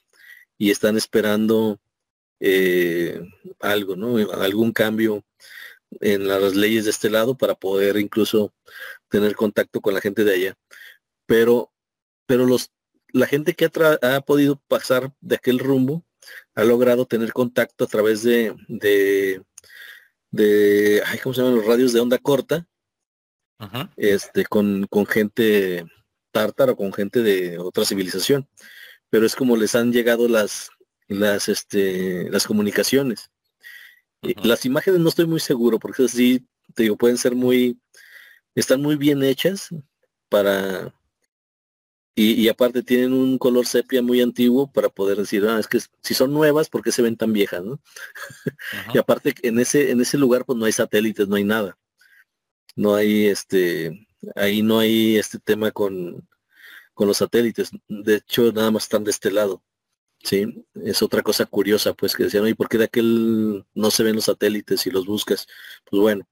[0.59, 1.81] y están esperando
[2.41, 3.21] eh,
[3.61, 4.17] algo, ¿no?
[4.33, 5.25] Algún cambio
[6.01, 8.53] en las leyes de este lado para poder incluso
[9.09, 10.59] tener contacto con la gente de allá.
[11.27, 11.73] Pero,
[12.27, 12.71] pero los,
[13.13, 16.05] la gente que ha, ha podido pasar de aquel rumbo
[16.55, 19.43] ha logrado tener contacto a través de, de,
[20.31, 22.67] de ay, ¿cómo se llaman los radios de onda corta?
[23.97, 25.85] Este, con, con gente
[26.33, 28.49] tártara o con gente de otra civilización.
[29.11, 30.71] Pero es como les han llegado las,
[31.09, 33.31] las, este, las comunicaciones.
[34.23, 37.81] Las imágenes no estoy muy seguro, porque sí, te digo, pueden ser muy,
[38.55, 39.71] están muy bien hechas
[40.29, 40.93] para,
[42.23, 46.13] y, aparte tienen un color sepia muy antiguo para poder decir, ah, es que si
[46.13, 47.65] son nuevas, ¿por qué se ven tan viejas?
[47.65, 47.81] ¿no?
[48.95, 51.79] y aparte en ese, en ese lugar pues no hay satélites, no hay nada.
[52.77, 54.07] No hay este,
[54.37, 56.29] ahí no hay este tema con,
[56.95, 57.71] con los satélites.
[57.89, 59.63] De hecho, nada más están de este lado.
[60.23, 64.03] Sí, es otra cosa curiosa, pues que decían, ¿y por qué de aquel no se
[64.03, 65.47] ven los satélites y los buscas?
[65.91, 66.29] Pues bueno,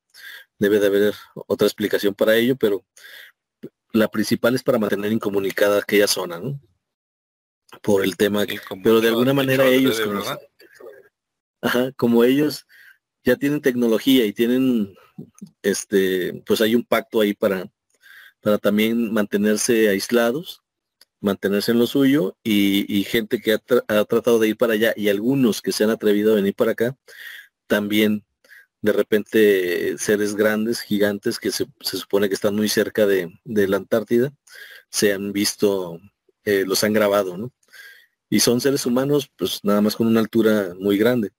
[0.59, 2.85] debe de haber otra explicación para ello, pero
[3.92, 6.61] la principal es para mantener incomunicada aquella zona, ¿no?
[7.83, 8.44] Por el tema,
[8.83, 10.22] pero de alguna manera ellos, como,
[11.61, 12.66] ajá, como ellos
[13.24, 14.94] ya tienen tecnología y tienen,
[15.62, 17.70] este, pues hay un pacto ahí para,
[18.40, 20.62] para también mantenerse aislados,
[21.20, 23.59] mantenerse en lo suyo y, gente que ha,
[24.04, 26.96] tratado de ir para allá y algunos que se han atrevido a venir para acá,
[27.66, 28.24] también
[28.81, 34.33] de repente seres grandes, gigantes, que se, supone que están muy cerca de, la Antártida,
[34.90, 35.98] se han visto,
[36.44, 37.52] eh, los han grabado, ¿no?
[38.31, 41.33] Y son seres humanos, pues nada más con una altura muy grande.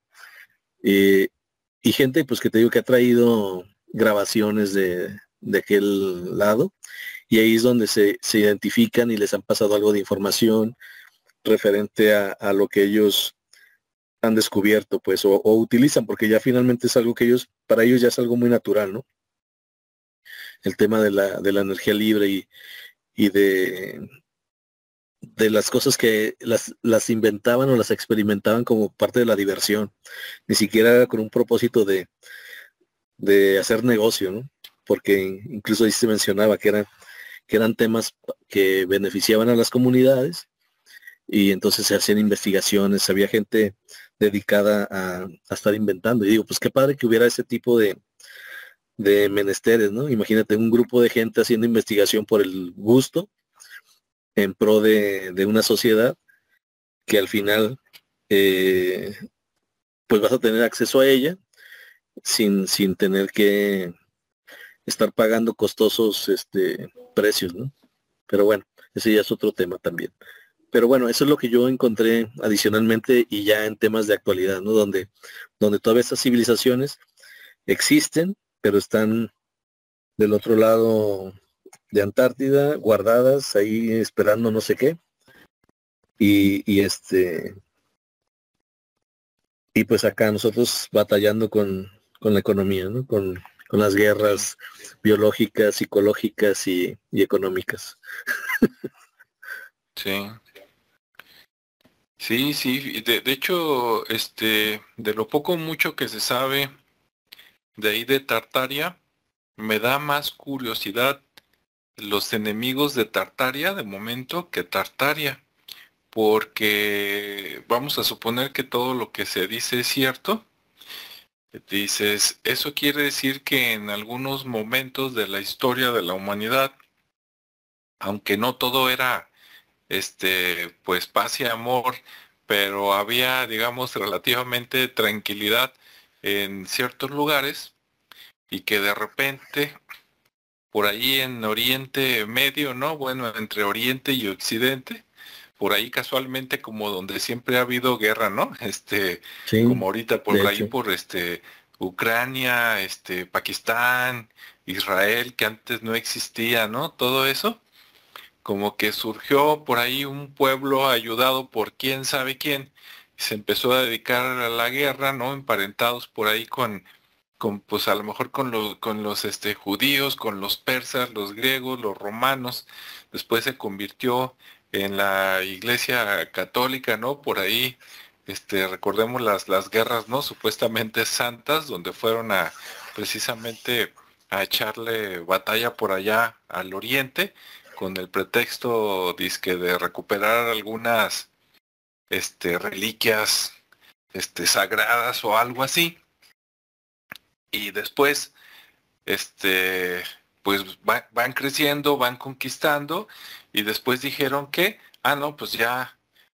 [0.82, 6.74] y gente, pues que te digo que ha traído grabaciones de, de aquel lado,
[7.30, 10.76] y ahí es donde se, se, identifican y les han pasado algo de información
[11.44, 13.36] referente a, a lo que ellos
[14.22, 18.10] han descubierto, pues, o, utilizan, porque ya finalmente es algo que ellos, para ellos ya
[18.10, 19.06] es algo muy natural, ¿no?
[20.64, 22.48] El tema de la, de la energía libre y,
[23.16, 24.10] y de,
[25.22, 29.94] de las cosas que las, las inventaban o las experimentaban como parte de la diversión,
[30.48, 32.08] ni siquiera con un propósito de,
[33.18, 34.50] de hacer negocio, ¿no?
[34.86, 36.88] Porque incluso ahí se mencionaba que eran,
[37.50, 38.16] que eran temas
[38.48, 40.48] que beneficiaban a las comunidades
[41.28, 43.76] y entonces se hacían investigaciones, había gente
[44.20, 46.26] dedicada a, estar inventando.
[46.26, 47.98] Y digo, pues qué padre que hubiera ese tipo de,
[48.98, 50.10] de menesteres, ¿no?
[50.10, 53.30] Imagínate un grupo de gente haciendo investigación por el gusto
[54.36, 56.16] en pro de, una sociedad
[57.08, 57.80] que al final
[58.30, 59.18] eh,
[60.06, 61.36] pues vas a tener acceso a ella
[62.24, 63.94] sin, sin tener que
[64.90, 67.72] estar pagando costosos este, precios, ¿no?
[68.28, 70.12] Pero bueno, ese ya es otro tema también
[70.72, 74.62] pero bueno, eso es lo que yo encontré adicionalmente y ya en temas de actualidad,
[74.62, 74.72] ¿no?
[74.72, 75.10] Donde,
[75.60, 77.00] donde todas estas civilizaciones
[77.66, 79.32] existen, pero están
[80.18, 81.34] del otro lado
[81.92, 84.98] de Antártida, guardadas ahí esperando no sé qué.
[86.20, 87.56] Y, y este
[89.74, 91.88] y pues acá nosotros batallando con,
[92.20, 93.06] con la economía, ¿no?
[93.06, 94.58] Con, con las guerras
[95.02, 97.98] biológicas, psicológicas y, y económicas.
[99.96, 100.30] Sí,
[102.18, 106.70] Sí, sí, de, de hecho, este, de lo poco mucho que se sabe
[107.78, 109.00] de ahí de Tartaria,
[109.56, 111.24] me da más curiosidad
[111.98, 115.44] los enemigos de Tartaria de momento que Tartaria,
[116.12, 120.46] porque vamos a suponer que todo lo que se dice es cierto.
[121.68, 126.76] Dices, eso quiere decir que en algunos momentos de la historia de la humanidad,
[128.00, 129.30] aunque no todo era
[129.90, 131.96] este, pues paz y amor,
[132.46, 135.74] pero había, digamos, relativamente tranquilidad
[136.22, 137.76] en ciertos lugares
[138.50, 139.80] y que de repente
[140.72, 142.98] por ahí en Oriente Medio, ¿no?
[142.98, 145.06] Bueno, entre Oriente y Occidente,
[145.60, 148.52] por ahí casualmente como donde siempre ha habido guerra, ¿no?
[148.62, 151.44] Este, como ahorita por ahí por este
[151.80, 154.30] Ucrania, este Pakistán,
[154.66, 156.92] Israel, que antes no existía, ¿no?
[156.92, 157.62] Todo eso
[158.44, 162.72] como que surgió por ahí un pueblo ayudado por quién sabe quién,
[163.18, 165.34] se empezó a dedicar a la guerra, ¿no?
[165.34, 166.84] Emparentados por ahí con,
[167.38, 171.34] con pues a lo mejor con los, con los este, judíos, con los persas, los
[171.34, 172.68] griegos, los romanos.
[173.12, 174.36] Después se convirtió
[174.72, 177.22] en la iglesia católica, ¿no?
[177.22, 177.78] Por ahí,
[178.28, 180.22] este, recordemos las, las guerras, ¿no?
[180.22, 182.54] Supuestamente santas, donde fueron a
[182.96, 183.94] precisamente
[184.30, 187.34] a echarle batalla por allá al oriente,
[187.76, 191.30] con el pretexto disque de recuperar algunas
[192.10, 193.54] este, reliquias
[194.14, 195.98] este, sagradas o algo así.
[197.52, 198.34] Y después,
[199.06, 200.04] este,
[200.44, 203.08] pues van creciendo, van conquistando
[203.54, 205.98] y después dijeron que, ah, no, pues ya,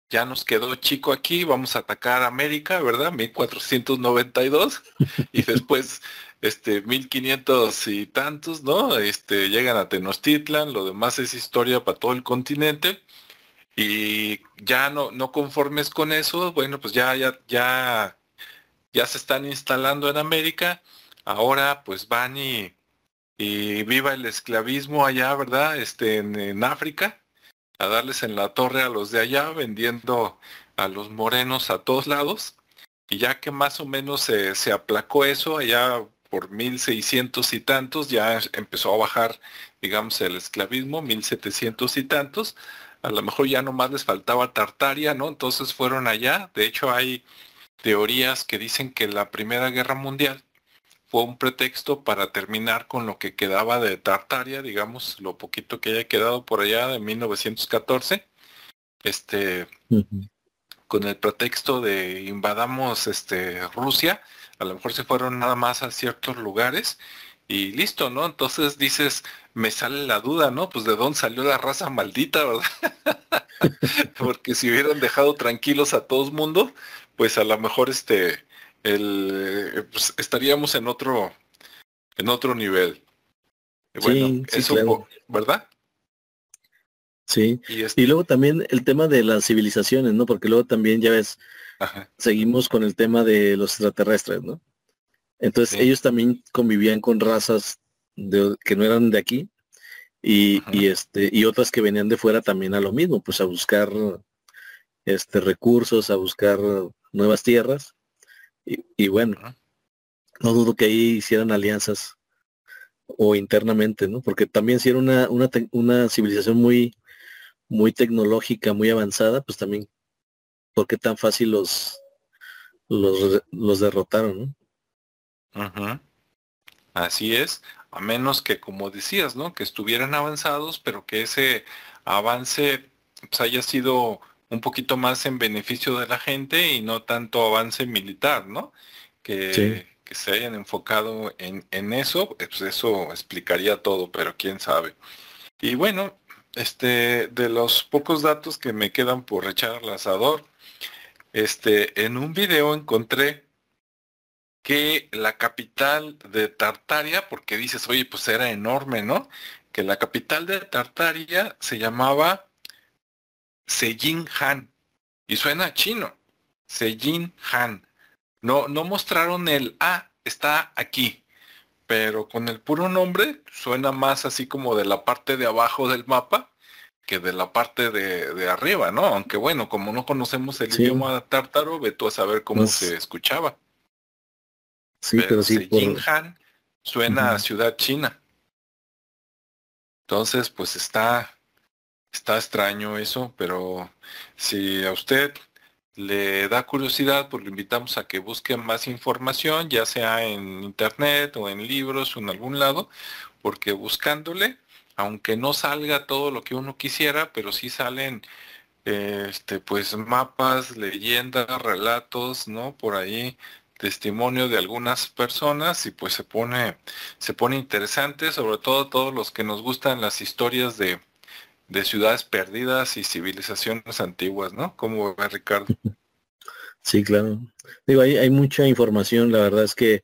[0.10, 3.12] ya nos quedó chico aquí, vamos a atacar América, ¿verdad?
[3.12, 4.84] 1492
[5.32, 6.02] y después
[6.42, 8.98] este 1500 y tantos, ¿no?
[8.98, 13.02] Este llegan a Tenochtitlan, lo demás es historia para todo el continente
[13.76, 18.18] y ya no no conformes con eso, bueno, pues ya ya ya
[18.94, 20.84] ya se están instalando en América,
[21.26, 22.76] ahora pues van y
[23.42, 25.78] y viva el esclavismo allá, ¿verdad?
[25.78, 27.20] Este, en, África,
[27.80, 30.40] a darles en la torre a los de allá, vendiendo
[30.78, 32.56] a los morenos a todos lados.
[33.10, 38.10] Y ya que más o menos se, se aplacó eso, allá por 1600 y tantos,
[38.10, 39.40] ya empezó a bajar,
[39.82, 42.56] digamos, el esclavismo, 1700 y tantos.
[43.02, 45.28] A lo mejor ya nomás les faltaba Tartaria, ¿no?
[45.28, 46.52] Entonces fueron allá.
[46.54, 47.26] De hecho, hay
[47.82, 50.44] teorías que dicen que la Primera Guerra Mundial
[51.12, 55.90] fue un pretexto para terminar con lo que quedaba de Tartaria, digamos, lo poquito que
[55.92, 58.30] haya quedado por allá de 1914,
[59.04, 59.68] este,
[60.88, 64.22] con el pretexto de invadamos este, Rusia,
[64.58, 66.98] a lo mejor se fueron nada más a ciertos lugares
[67.50, 68.26] y listo, ¿no?
[68.26, 70.70] Entonces dices, me sale la duda, ¿no?
[70.70, 73.48] Pues de dónde salió la raza maldita, ¿verdad?
[74.18, 76.74] Porque si hubieran dejado tranquilos a todos mundo,
[77.18, 78.46] pues a lo mejor este
[78.84, 81.32] el, eh, pues, estaríamos en otro,
[82.18, 83.04] en otro nivel.
[84.02, 85.68] Bueno, eso, ¿verdad?
[87.26, 87.62] Sí.
[87.96, 90.26] Y, luego también el tema de las civilizaciones, ¿no?
[90.26, 91.40] Porque luego también ya ves,
[92.18, 94.62] seguimos con el tema de los extraterrestres, ¿no?
[95.40, 97.80] Entonces ellos también convivían con razas
[98.16, 99.50] de, que no eran de aquí
[100.22, 103.46] y, y, este y otras que venían de fuera también a lo mismo, pues a
[103.46, 103.90] buscar
[105.06, 106.60] este recursos, a buscar
[107.12, 107.96] nuevas tierras
[108.66, 109.38] y, bueno,
[110.40, 112.18] no dudo que ahí hicieran alianzas
[113.08, 114.22] o internamente, ¿no?
[114.22, 116.96] Porque también si era una, una, una civilización muy,
[117.68, 119.90] muy tecnológica, muy avanzada, pues también,
[120.74, 122.00] ¿por qué tan fácil los,
[122.88, 124.56] los, los derrotaron,
[125.54, 126.02] ¿no?
[126.94, 129.54] Así es, a menos que, como decías, ¿no?
[129.54, 131.66] Que estuvieran avanzados, pero que ese
[132.06, 132.90] avance
[133.30, 134.22] pues, haya sido
[134.52, 138.74] un poquito más en beneficio de la gente y no tanto avance militar, ¿no?
[139.24, 144.96] Que, que se hayan enfocado en, en eso, pues eso explicaría todo, pero quién sabe.
[145.62, 146.18] Y bueno,
[146.56, 150.46] este, de los pocos datos que me quedan por echar al asador,
[151.34, 153.46] este, en un video encontré
[154.64, 159.30] que la capital de Tartaria, porque dices, oye, pues era enorme, ¿no?
[159.72, 162.51] Que la capital de Tartaria se llamaba
[163.68, 164.72] Sejin Han.
[165.28, 166.16] Y suena chino.
[166.68, 167.88] Sejin Han.
[168.42, 171.24] No, no mostraron el ah, está aquí.
[171.88, 176.06] Pero con el puro nombre suena más así como de la parte de abajo del
[176.06, 176.52] mapa
[177.06, 179.04] que de la parte de, arriba, ¿no?
[179.04, 183.58] Aunque bueno, como no conocemos el idioma tártaro, ve tú a saber cómo se escuchaba.
[185.02, 185.68] Sí, pero, sí.
[186.08, 186.40] Han
[186.84, 188.22] suena a ciudad china.
[190.06, 191.38] Entonces, pues está,
[192.12, 193.90] Está extraño eso, pero
[194.36, 195.34] si a usted
[195.96, 201.36] le da curiosidad, pues lo invitamos a que busque más información, ya sea en internet
[201.38, 202.90] o en libros o en algún lado,
[203.42, 204.58] porque buscándole,
[204.96, 208.22] aunque no salga todo lo que uno quisiera, pero sí salen
[208.86, 212.76] este pues mapas, leyendas, relatos, ¿no?
[212.78, 213.38] Por ahí
[213.78, 216.78] testimonio de algunas personas y pues se pone
[217.20, 221.00] se pone interesante, sobre todo todos los que nos gustan las historias de
[221.72, 224.76] de ciudades perdidas y civilizaciones antiguas, ¿no?
[224.76, 225.68] ¿Cómo va Ricardo?
[226.84, 227.40] Sí, claro.
[227.86, 230.02] Digo, hay, hay mucha información, la verdad es que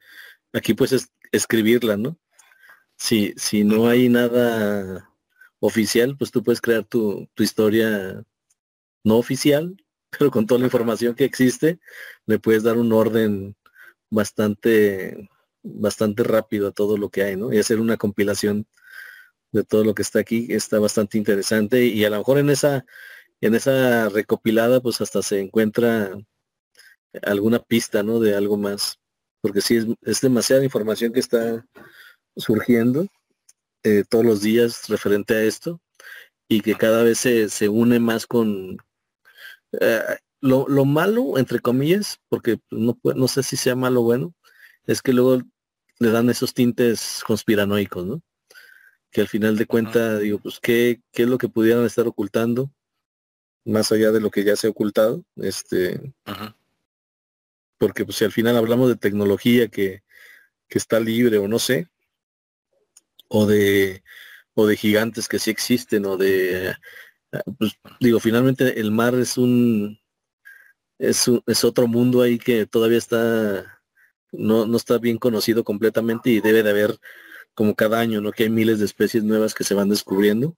[0.53, 2.19] aquí puedes escribirla, ¿no?
[2.95, 5.09] Si, si no hay nada
[5.59, 8.23] oficial, pues tú puedes crear tu, tu historia
[9.03, 9.75] no oficial,
[10.19, 11.79] pero con toda la información que existe,
[12.27, 13.55] le puedes dar un orden
[14.11, 15.27] bastante,
[15.63, 17.51] bastante rápido a todo lo que hay, ¿no?
[17.51, 18.67] Y hacer una compilación
[19.51, 22.85] de todo lo que está aquí está bastante interesante y a lo mejor en esa
[23.41, 26.17] en esa recopilada pues hasta se encuentra
[27.23, 28.19] alguna pista, ¿no?
[28.19, 28.99] De algo más.
[29.41, 31.65] Porque sí, es, demasiada información que está
[32.35, 33.07] surgiendo
[33.83, 35.81] eh, todos los días referente a esto
[36.47, 38.77] y que cada vez se, une más con
[39.79, 40.01] eh,
[40.41, 44.33] lo, lo, malo, entre comillas, porque no, no sé si sea malo o bueno,
[44.85, 45.41] es que luego
[45.99, 48.21] le dan esos tintes conspiranoicos, ¿no?
[49.17, 52.69] Que al final de cuentas, digo, pues, ¿qué, ¿qué es lo que pudieran estar ocultando?
[53.65, 55.25] Más allá de lo que ya se ha ocultado.
[55.37, 56.13] Este,
[57.79, 60.03] porque pues si al final hablamos de tecnología que,
[60.69, 61.87] que está libre o no sé,
[63.27, 64.03] o de
[64.53, 66.75] o de gigantes que sí existen o de
[67.57, 69.99] pues digo finalmente el mar es un
[70.99, 73.81] es, es otro mundo ahí que todavía está
[74.31, 76.99] no, no está bien conocido completamente y debe de haber
[77.57, 80.55] como cada año no que hay miles de especies nuevas que se van descubriendo.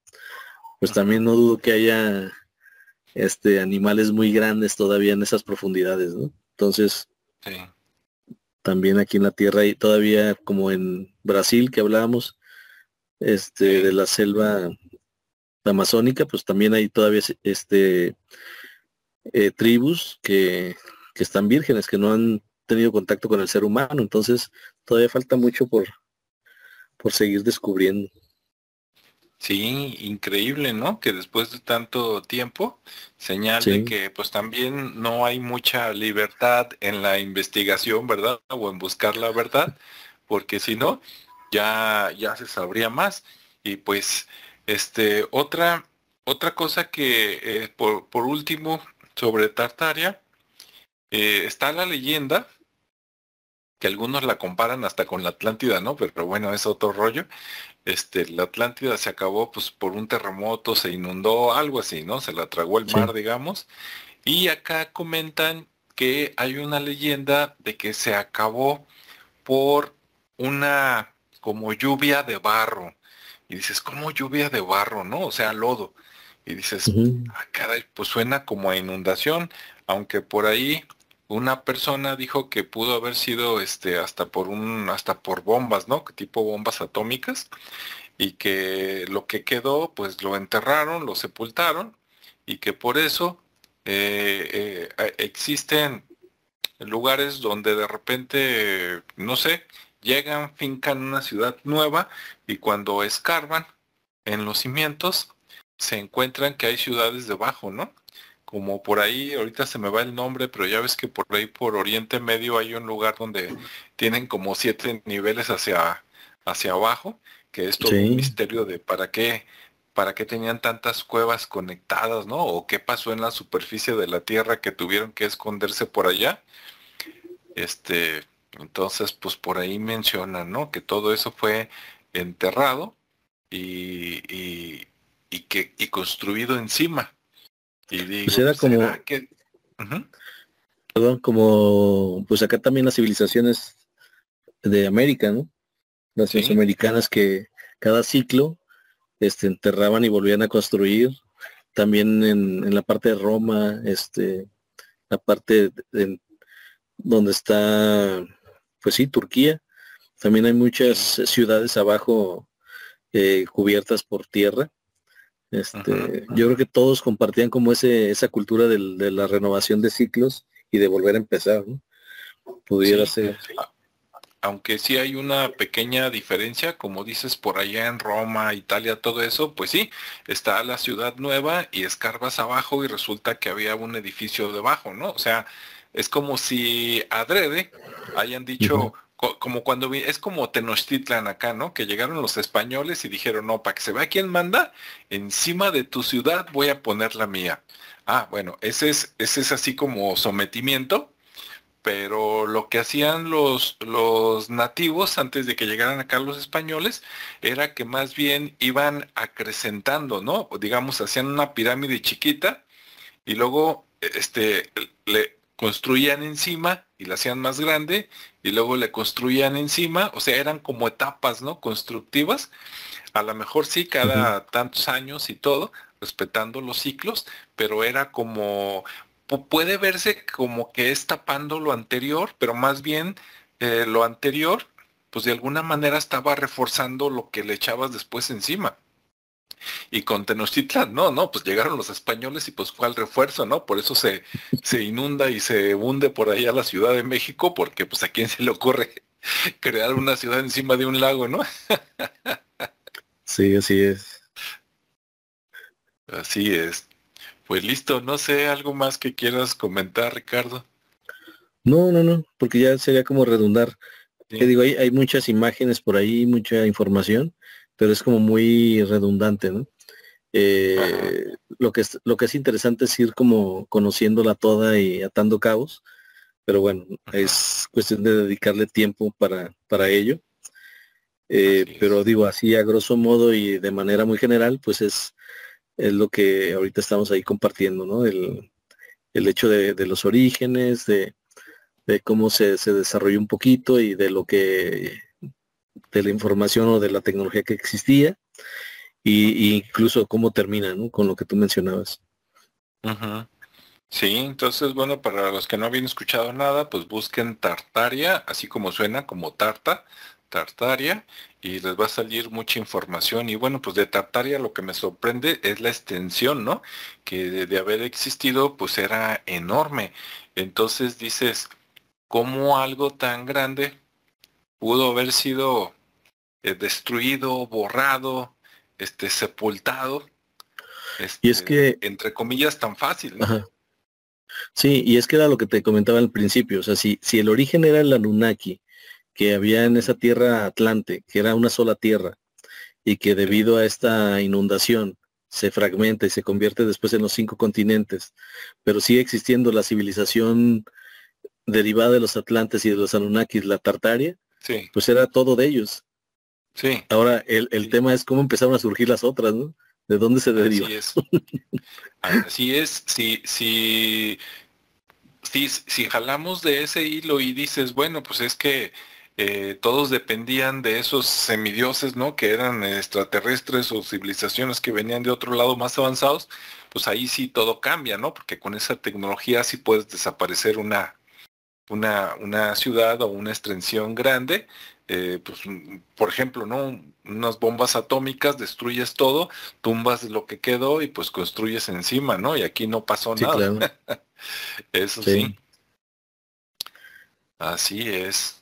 [0.82, 2.30] Pues también no dudo que haya
[3.16, 7.08] este animales muy grandes todavía en esas profundidades no entonces
[8.62, 12.38] también aquí en la tierra y todavía como en Brasil que hablábamos,
[13.20, 14.70] este, de la selva
[15.64, 18.16] amazónica, pues también hay todavía este
[19.34, 20.76] eh, tribus que,
[21.14, 24.02] que están vírgenes, que no han tenido contacto con el ser humano.
[24.02, 24.52] Entonces
[24.86, 25.88] todavía falta mucho por,
[27.00, 28.10] por seguir descubriendo.
[29.40, 31.00] Sí, increíble, ¿no?
[31.00, 32.82] Que después de tanto tiempo
[33.18, 38.42] señale que pues también no hay mucha libertad en la investigación, ¿verdad?
[38.50, 39.78] O en buscar la verdad,
[40.28, 41.02] porque si no,
[41.52, 43.24] ya, ya se sabría más.
[43.64, 44.28] Y pues,
[44.68, 45.86] este, otra,
[46.26, 48.82] otra cosa que, eh, por, por, último,
[49.16, 50.22] sobre Tartaria,
[51.12, 52.48] eh, está la leyenda,
[53.80, 55.96] que algunos la comparan hasta con la Atlántida, ¿no?
[55.96, 57.26] Pero, pero bueno, es otro rollo,
[57.86, 62.22] este, la Atlántida se acabó pues por un terremoto, se inundó, algo así, ¿no?
[62.22, 63.68] Se la tragó el mar, digamos.
[64.26, 68.86] Y acá comentan que hay una leyenda de que se acabó
[69.44, 69.96] por
[70.38, 72.96] una como lluvia de barro.
[73.48, 75.22] Y dices, ¿cómo lluvia de barro, no?
[75.22, 75.94] O sea, lodo.
[76.46, 76.92] Y dices,
[77.30, 77.46] ah,
[77.94, 79.52] pues suena como a inundación,
[79.88, 80.84] aunque por ahí
[81.30, 86.04] una persona dijo que pudo haber sido este hasta por un hasta por bombas, ¿no?
[86.16, 87.50] Tipo bombas atómicas
[88.18, 91.96] y que lo que quedó pues lo enterraron, lo sepultaron
[92.46, 93.42] y que por eso
[93.86, 96.04] eh, eh, existen
[96.80, 99.66] lugares donde de repente, no sé,
[100.02, 102.10] llegan, fincan una ciudad nueva
[102.48, 103.68] y cuando escarban
[104.26, 105.30] en los cimientos
[105.78, 107.94] se encuentran que hay ciudades debajo, ¿no?
[108.50, 111.46] Como por ahí, ahorita se me va el nombre, pero ya ves que por ahí
[111.46, 113.56] por Oriente Medio hay un lugar donde
[113.96, 116.04] tienen como siete niveles hacia,
[116.46, 117.20] hacia abajo,
[117.52, 119.46] que es todo un misterio de para qué,
[119.94, 122.44] para qué tenían tantas cuevas conectadas, ¿no?
[122.44, 126.44] O qué pasó en la superficie de la Tierra que tuvieron que esconderse por allá.
[127.54, 128.24] Este,
[128.54, 130.72] entonces, pues por ahí mencionan, ¿no?
[130.72, 131.70] Que todo eso fue
[132.14, 132.96] enterrado
[133.52, 134.88] y, y,
[135.30, 137.14] y que y construido encima
[137.90, 138.80] pues era como,
[140.94, 143.76] perdón, como, pues acá también las civilizaciones
[144.62, 145.50] de América, ¿no?
[146.14, 147.48] Las americanas que
[147.80, 148.60] cada ciclo
[149.20, 151.12] este, enterraban y volvían a construir.
[151.74, 154.48] También en, la parte de Roma, este,
[155.10, 155.72] la parte
[156.98, 158.24] donde está,
[158.82, 159.62] pues sí, Turquía.
[160.20, 162.48] También hay muchas ciudades abajo
[163.14, 164.70] eh, cubiertas por tierra
[165.52, 170.46] este, yo creo que todos compartían como ese, esa cultura de la renovación de ciclos
[170.72, 171.82] y de volver a empezar, ¿no?
[172.68, 173.38] Pudiera ser.
[174.42, 179.54] Aunque sí hay una pequeña diferencia, como dices, por allá en Roma, Italia, todo eso,
[179.54, 179.90] pues sí,
[180.28, 185.10] está la ciudad nueva y escarbas abajo y resulta que había un edificio debajo, ¿no?
[185.12, 185.46] O sea,
[185.92, 187.72] es como si adrede
[188.16, 188.94] hayan dicho,
[189.40, 191.74] como cuando vi, es como Tenochtitlan acá, ¿no?
[191.74, 194.74] Que llegaron los españoles y dijeron, no, para que se vea quién manda,
[195.10, 197.64] encima de tu ciudad voy a poner la mía.
[198.06, 201.14] Ah, bueno, ese es, ese es así como sometimiento,
[201.82, 207.04] pero lo que hacían los, los nativos antes de que llegaran acá los españoles
[207.42, 210.50] era que más bien iban acrecentando, ¿no?
[210.60, 212.66] Digamos, hacían una pirámide chiquita
[213.26, 214.72] y luego este,
[215.06, 218.10] le, construían encima y la hacían más grande
[218.44, 221.60] y luego le construían encima, o sea, eran como etapas, ¿no?
[221.60, 222.50] Constructivas.
[223.12, 228.86] A lo mejor sí, cada tantos años y todo, respetando los ciclos, pero era como,
[229.50, 233.16] puede verse como que es tapando lo anterior, pero más bien
[233.60, 234.66] eh, lo anterior,
[235.10, 238.78] pues de alguna manera estaba reforzando lo que le echabas después encima.
[239.92, 243.66] Y con Tenochtitlan, no, no, pues llegaron los españoles y pues fue al refuerzo, ¿no?
[243.66, 244.24] Por eso se,
[244.64, 248.10] se inunda y se hunde por ahí a la Ciudad de México, porque pues a
[248.10, 249.04] quién se le ocurre
[249.60, 251.40] crear una ciudad encima de un lago, ¿no?
[253.26, 254.22] sí, así es.
[256.08, 256.88] Así es.
[257.46, 260.66] Pues listo, no sé, algo más que quieras comentar, Ricardo.
[261.64, 263.78] No, no, no, porque ya sería como redundar.
[264.30, 267.34] digo, hay, hay muchas imágenes por ahí, mucha información,
[267.80, 269.68] pero es como muy redundante, ¿no?
[270.34, 270.78] Eh,
[271.58, 275.84] lo que es lo que es interesante es ir como conociéndola toda y atando cabos
[276.46, 280.22] pero bueno es cuestión de dedicarle tiempo para para ello.
[281.30, 285.16] Eh, pero digo así a grosso modo y de manera muy general pues es
[285.78, 288.52] es lo que ahorita estamos ahí compartiendo no el,
[289.14, 291.14] el hecho de, de, los orígenes de,
[291.88, 295.00] de cómo se, se desarrolló un poquito y de lo que
[295.92, 298.18] de la información o de la tecnología que existía
[299.04, 300.90] y, incluso cómo termina, ¿no?
[300.90, 302.02] Con lo que tú mencionabas.
[303.90, 308.72] Sí, entonces, bueno, para los que no habían escuchado nada, pues busquen Tartaria, así como
[308.72, 309.86] suena, como Tarta,
[310.30, 311.06] Tartaria,
[311.42, 313.30] y les va a salir mucha información.
[313.30, 316.62] Y bueno, pues de Tartaria lo que me sorprende es la extensión, ¿no?
[317.04, 319.94] Que de, haber existido, pues era enorme.
[320.36, 321.50] Entonces dices,
[322.08, 323.80] ¿cómo algo tan grande
[324.60, 325.74] pudo haber sido
[326.44, 328.36] eh, destruido, borrado,
[328.78, 330.06] este, sepultado.
[331.22, 331.70] y es que...
[331.70, 333.18] Este, entre comillas, tan fácil.
[334.54, 336.60] Sí, y es que era lo que te comentaba al principio.
[336.60, 338.62] O sea, si, si el origen era el Anunnaki,
[339.14, 342.18] que había en esa tierra Atlante, que era una sola tierra,
[342.84, 347.38] y que debido a esta inundación se fragmenta y se convierte después en los cinco
[347.38, 348.14] continentes,
[348.64, 350.66] pero sigue existiendo la civilización
[351.46, 354.70] derivada de los Atlantes y de los Anunnakis, la Tartaria, sí.
[354.74, 355.84] pues era todo de ellos.
[356.60, 356.84] Sí.
[356.90, 359.54] Ahora, el, el tema es cómo empezaron a surgir las otras, ¿no?
[359.88, 360.68] ¿De dónde se deriva?
[360.68, 360.94] Así es.
[362.02, 362.84] Así es.
[362.86, 364.20] Si, si,
[365.24, 368.74] si, si jalamos de ese hilo y dices, bueno, pues es que
[369.16, 372.18] eh, todos dependían de esos semidioses, ¿no?
[372.18, 376.28] Que eran extraterrestres o civilizaciones que venían de otro lado más avanzados,
[376.70, 378.14] pues ahí sí todo cambia, ¿no?
[378.14, 381.00] Porque con esa tecnología sí puedes desaparecer una,
[381.70, 384.46] una, una ciudad o una extensión grande
[384.92, 385.42] eh, pues,
[385.96, 386.82] por ejemplo, ¿no?
[387.06, 389.30] Unas bombas atómicas, destruyes todo,
[389.62, 392.36] tumbas lo que quedó y pues construyes encima, ¿no?
[392.36, 393.78] Y aquí no pasó nada.
[394.74, 395.38] Eso sí.
[397.38, 398.42] Así es.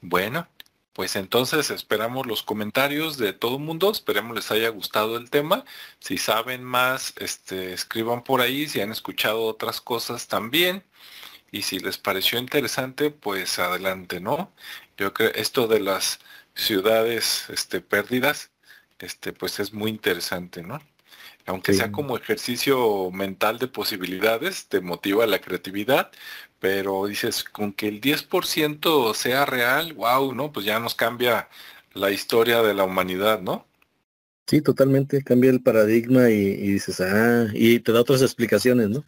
[0.00, 0.48] Bueno,
[0.92, 5.64] pues entonces esperamos los comentarios de todo el mundo, esperemos les haya gustado el tema.
[6.00, 10.82] Si saben más, este, escriban por ahí, si han escuchado otras cosas también.
[11.52, 14.52] Y si les pareció interesante, pues adelante, ¿no?
[14.96, 16.20] Yo creo esto de las
[16.54, 18.50] ciudades este, perdidas,
[18.98, 20.80] este, pues es muy interesante, ¿no?
[21.46, 26.10] Aunque sea como ejercicio mental de posibilidades, te motiva la creatividad,
[26.58, 30.52] pero dices, con que el 10% sea real, wow, ¿no?
[30.52, 31.50] Pues ya nos cambia
[31.92, 33.66] la historia de la humanidad, ¿no?
[34.46, 39.04] Sí, totalmente, cambia el paradigma y, dices, ah, y te da otras explicaciones, ¿no?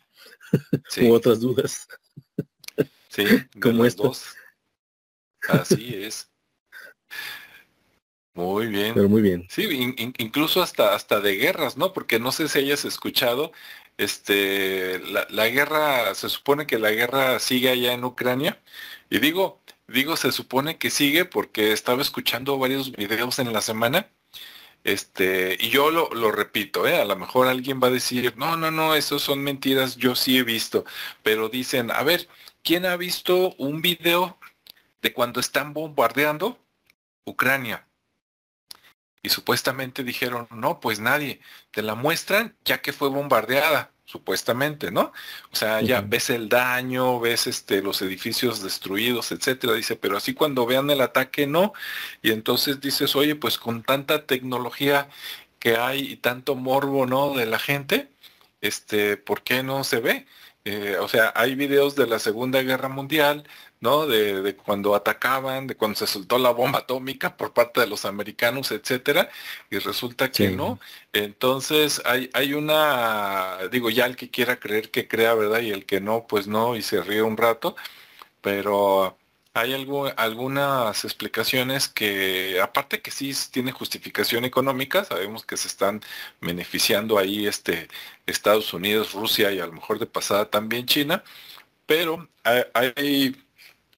[0.90, 1.08] Sí.
[1.10, 1.88] otras dudas.
[3.08, 3.24] Sí,
[3.62, 4.34] como estos.
[5.48, 6.30] Así es.
[8.34, 8.94] Muy bien.
[8.94, 9.46] Pero muy bien.
[9.48, 11.92] Sí, incluso hasta, hasta de guerras, ¿no?
[11.94, 13.50] Porque no sé si hayas escuchado,
[13.96, 18.60] este, la, la, guerra, se supone que la guerra sigue allá en Ucrania.
[19.08, 24.10] Y digo, digo, se supone que sigue porque estaba escuchando varios videos en la semana.
[24.84, 27.00] Este, y yo lo, lo repito, ¿eh?
[27.00, 30.38] a lo mejor alguien va a decir, no, no, no, eso son mentiras, yo sí
[30.38, 30.84] he visto.
[31.22, 32.28] Pero dicen, a ver,
[32.62, 34.38] ¿quién ha visto un video
[35.06, 36.58] de cuando están bombardeando
[37.24, 37.86] Ucrania.
[39.22, 41.38] Y supuestamente dijeron, no, pues nadie,
[41.70, 45.12] te la muestran ya que fue bombardeada, supuestamente, ¿no?
[45.52, 50.34] O sea, ya ves el daño, ves este, los edificios destruidos, etcétera, dice, pero así
[50.34, 51.72] cuando vean el ataque, no.
[52.20, 55.08] Y entonces dices, oye, pues con tanta tecnología
[55.60, 57.32] que hay y tanto morbo, ¿no?
[57.32, 58.10] De la gente,
[58.60, 60.26] este, ¿por qué no se ve?
[60.66, 63.44] Eh, o sea, hay videos de la Segunda Guerra Mundial,
[63.86, 64.06] ¿no?
[64.06, 68.72] De, cuando atacaban, de cuando se soltó la bomba atómica por parte de los americanos,
[68.72, 69.30] etcétera,
[69.70, 70.80] y resulta que no.
[71.12, 75.60] Entonces hay, hay una, digo, ya el que quiera creer que crea, ¿verdad?
[75.60, 77.76] Y el que no, pues no, y se ríe un rato,
[78.40, 79.16] pero
[79.54, 86.02] hay algo, algunas explicaciones que, aparte que sí tiene justificación económica, sabemos que se están
[86.40, 87.88] beneficiando ahí este
[88.26, 91.22] Estados Unidos, Rusia y a lo mejor de pasada también China,
[91.86, 92.28] pero
[92.74, 93.36] hay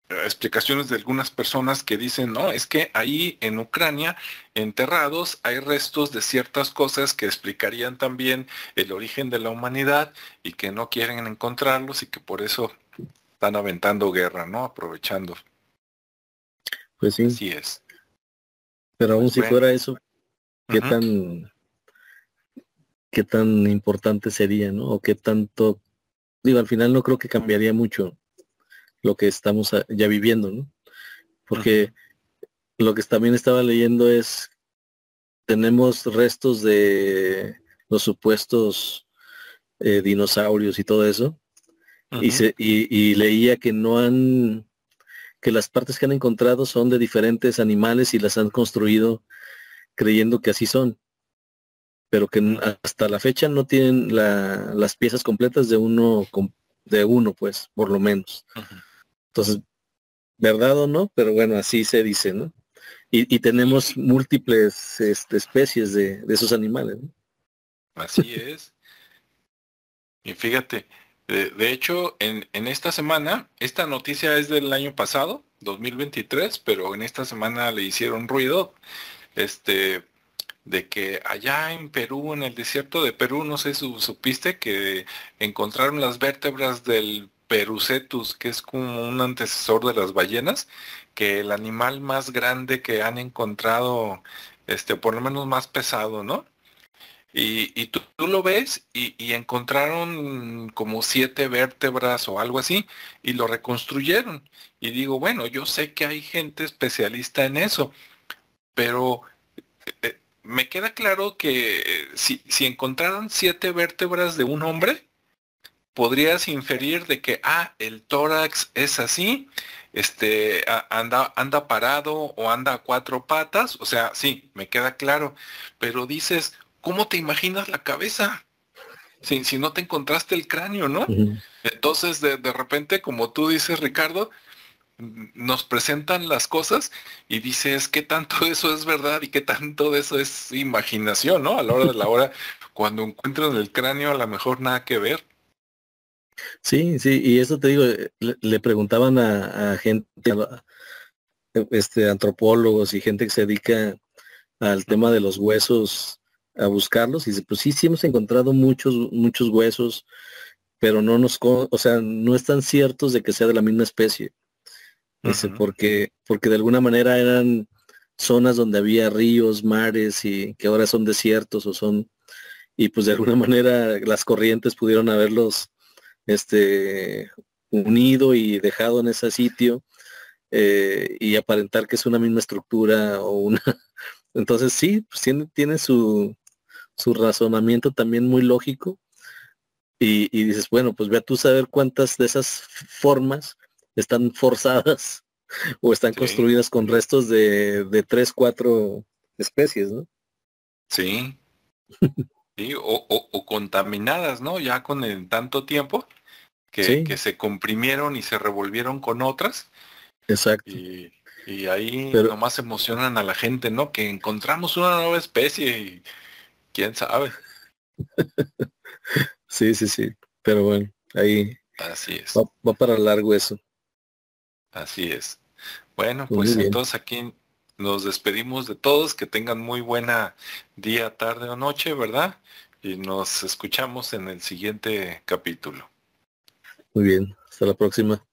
[0.09, 4.17] explicaciones de algunas personas que dicen, no, es que ahí en Ucrania,
[4.55, 10.53] enterrados, hay restos de ciertas cosas que explicarían también el origen de la humanidad y
[10.53, 12.73] que no quieren encontrarlos y que por eso
[13.33, 14.65] están aventando guerra, ¿no?
[14.65, 15.37] Aprovechando.
[16.99, 17.27] Pues sí.
[17.27, 17.83] Así es.
[18.97, 19.97] Pero aún pues si fuera eso,
[20.67, 21.53] ¿qué tan
[23.11, 24.87] qué tan importante sería, ¿no?
[24.87, 25.81] O qué tanto,
[26.43, 28.17] digo, al final no creo que cambiaría mucho
[29.03, 30.71] lo que estamos ya viviendo, ¿no?
[31.47, 31.93] Porque
[32.79, 34.51] lo que también estaba leyendo es,
[35.47, 37.57] tenemos restos de
[37.89, 39.07] los supuestos
[39.81, 41.39] eh, dinosaurios y todo eso,
[42.23, 44.67] y, se, y, leía que no han,
[45.41, 49.23] que las partes que han encontrado son de diferentes animales y las han construido
[49.95, 50.99] creyendo que así son
[52.11, 56.27] pero que hasta la fecha no tienen las piezas completas de uno
[56.85, 58.47] de uno pues por lo menos
[59.39, 59.63] entonces
[60.37, 62.53] verdad o no pero bueno así se dice no
[63.11, 66.99] y, tenemos múltiples este, especies de, esos animales
[67.95, 68.75] así es.
[70.23, 70.87] Y fíjate
[71.27, 77.03] de, hecho en, en esta semana esta noticia es del año pasado 2023 pero en
[77.03, 78.75] esta semana le hicieron ruido
[79.37, 80.03] este
[80.65, 85.07] de que allá en Perú, en el desierto de Perú, no sé si supiste que
[85.39, 90.69] encontraron las vértebras del Perucetus, que es como un antecesor de las ballenas,
[91.15, 94.23] que el animal más grande que han encontrado,
[94.67, 96.47] este, por lo menos más pesado, ¿no?
[97.33, 102.87] Y, tú, lo ves y, y, encontraron como siete vértebras o algo así
[103.23, 104.49] y lo reconstruyeron.
[104.81, 107.93] Y digo, bueno, yo sé que hay gente especialista en eso,
[108.75, 109.23] pero
[110.03, 112.77] eh, me queda claro que eh, si, si
[113.29, 115.08] siete vértebras de un hombre,
[115.99, 119.49] podrías inferir de que, ah, el tórax es así,
[119.93, 125.35] este, anda, anda parado o anda a cuatro patas, o sea, sí, me queda claro,
[125.81, 128.45] pero dices, ¿cómo te imaginas la cabeza?
[129.23, 131.05] Si, si no te encontraste el cráneo, ¿no?
[131.65, 134.31] Entonces, de, de repente, como tú dices, Ricardo,
[134.99, 136.93] nos presentan las cosas
[137.27, 141.43] y dices qué tanto de eso es verdad y qué tanto de eso es imaginación,
[141.43, 141.59] ¿no?
[141.59, 142.31] A la hora de la hora,
[142.73, 145.25] cuando encuentran el cráneo, a lo mejor nada que ver.
[146.63, 150.09] Sí, sí, y eso te digo, eh, le, preguntaban a, gente,
[151.71, 153.97] este, antropólogos y gente que se dedica
[154.61, 156.21] al tema de los huesos
[156.57, 160.05] a buscarlos y dice, pues sí, sí hemos encontrado muchos, muchos huesos,
[160.79, 164.33] pero no nos, o sea, no están ciertos de que sea de la misma especie
[165.57, 167.69] porque, porque de alguna manera eran
[168.17, 172.11] zonas donde había ríos, mares y que ahora son desiertos o son,
[172.77, 175.71] y pues de alguna manera las corrientes pudieron haberlos
[176.29, 177.33] este,
[177.71, 179.83] unido y dejado en ese sitio
[180.53, 183.63] eh, y aparentar que es una misma estructura o una...
[184.35, 186.37] Entonces sí, pues tiene, tiene su,
[186.97, 188.99] su razonamiento también muy lógico
[189.99, 193.57] y, y dices, bueno, pues ve a tú saber cuántas de esas formas
[193.97, 195.25] están forzadas
[195.81, 199.05] o están construidas con restos de, de tres, cuatro
[199.39, 200.07] especies, ¿no?
[200.89, 201.39] Sí.
[202.57, 204.61] sí o, contaminadas, ¿no?
[204.61, 206.07] Ya con el tanto tiempo
[206.71, 209.71] que, que, se comprimieron y se revolvieron con otras.
[210.27, 210.71] Exacto.
[210.71, 211.13] Y,
[211.71, 213.91] ahí nomás emocionan a la gente, ¿no?
[213.91, 216.03] Que encontramos una nueva especie y
[216.73, 217.33] quién sabe.
[219.49, 220.11] sí, sí, sí.
[220.43, 222.35] Pero bueno, ahí Así es.
[222.37, 223.59] va para largo eso.
[224.73, 225.41] Así es.
[225.97, 227.33] Bueno, pues entonces aquí
[227.77, 230.35] nos despedimos de todos, que tengan muy buena
[230.77, 232.39] día, tarde o noche, ¿verdad?
[232.83, 235.89] Y nos escuchamos en el siguiente capítulo.
[236.99, 238.28] Muy bien, hasta la próxima.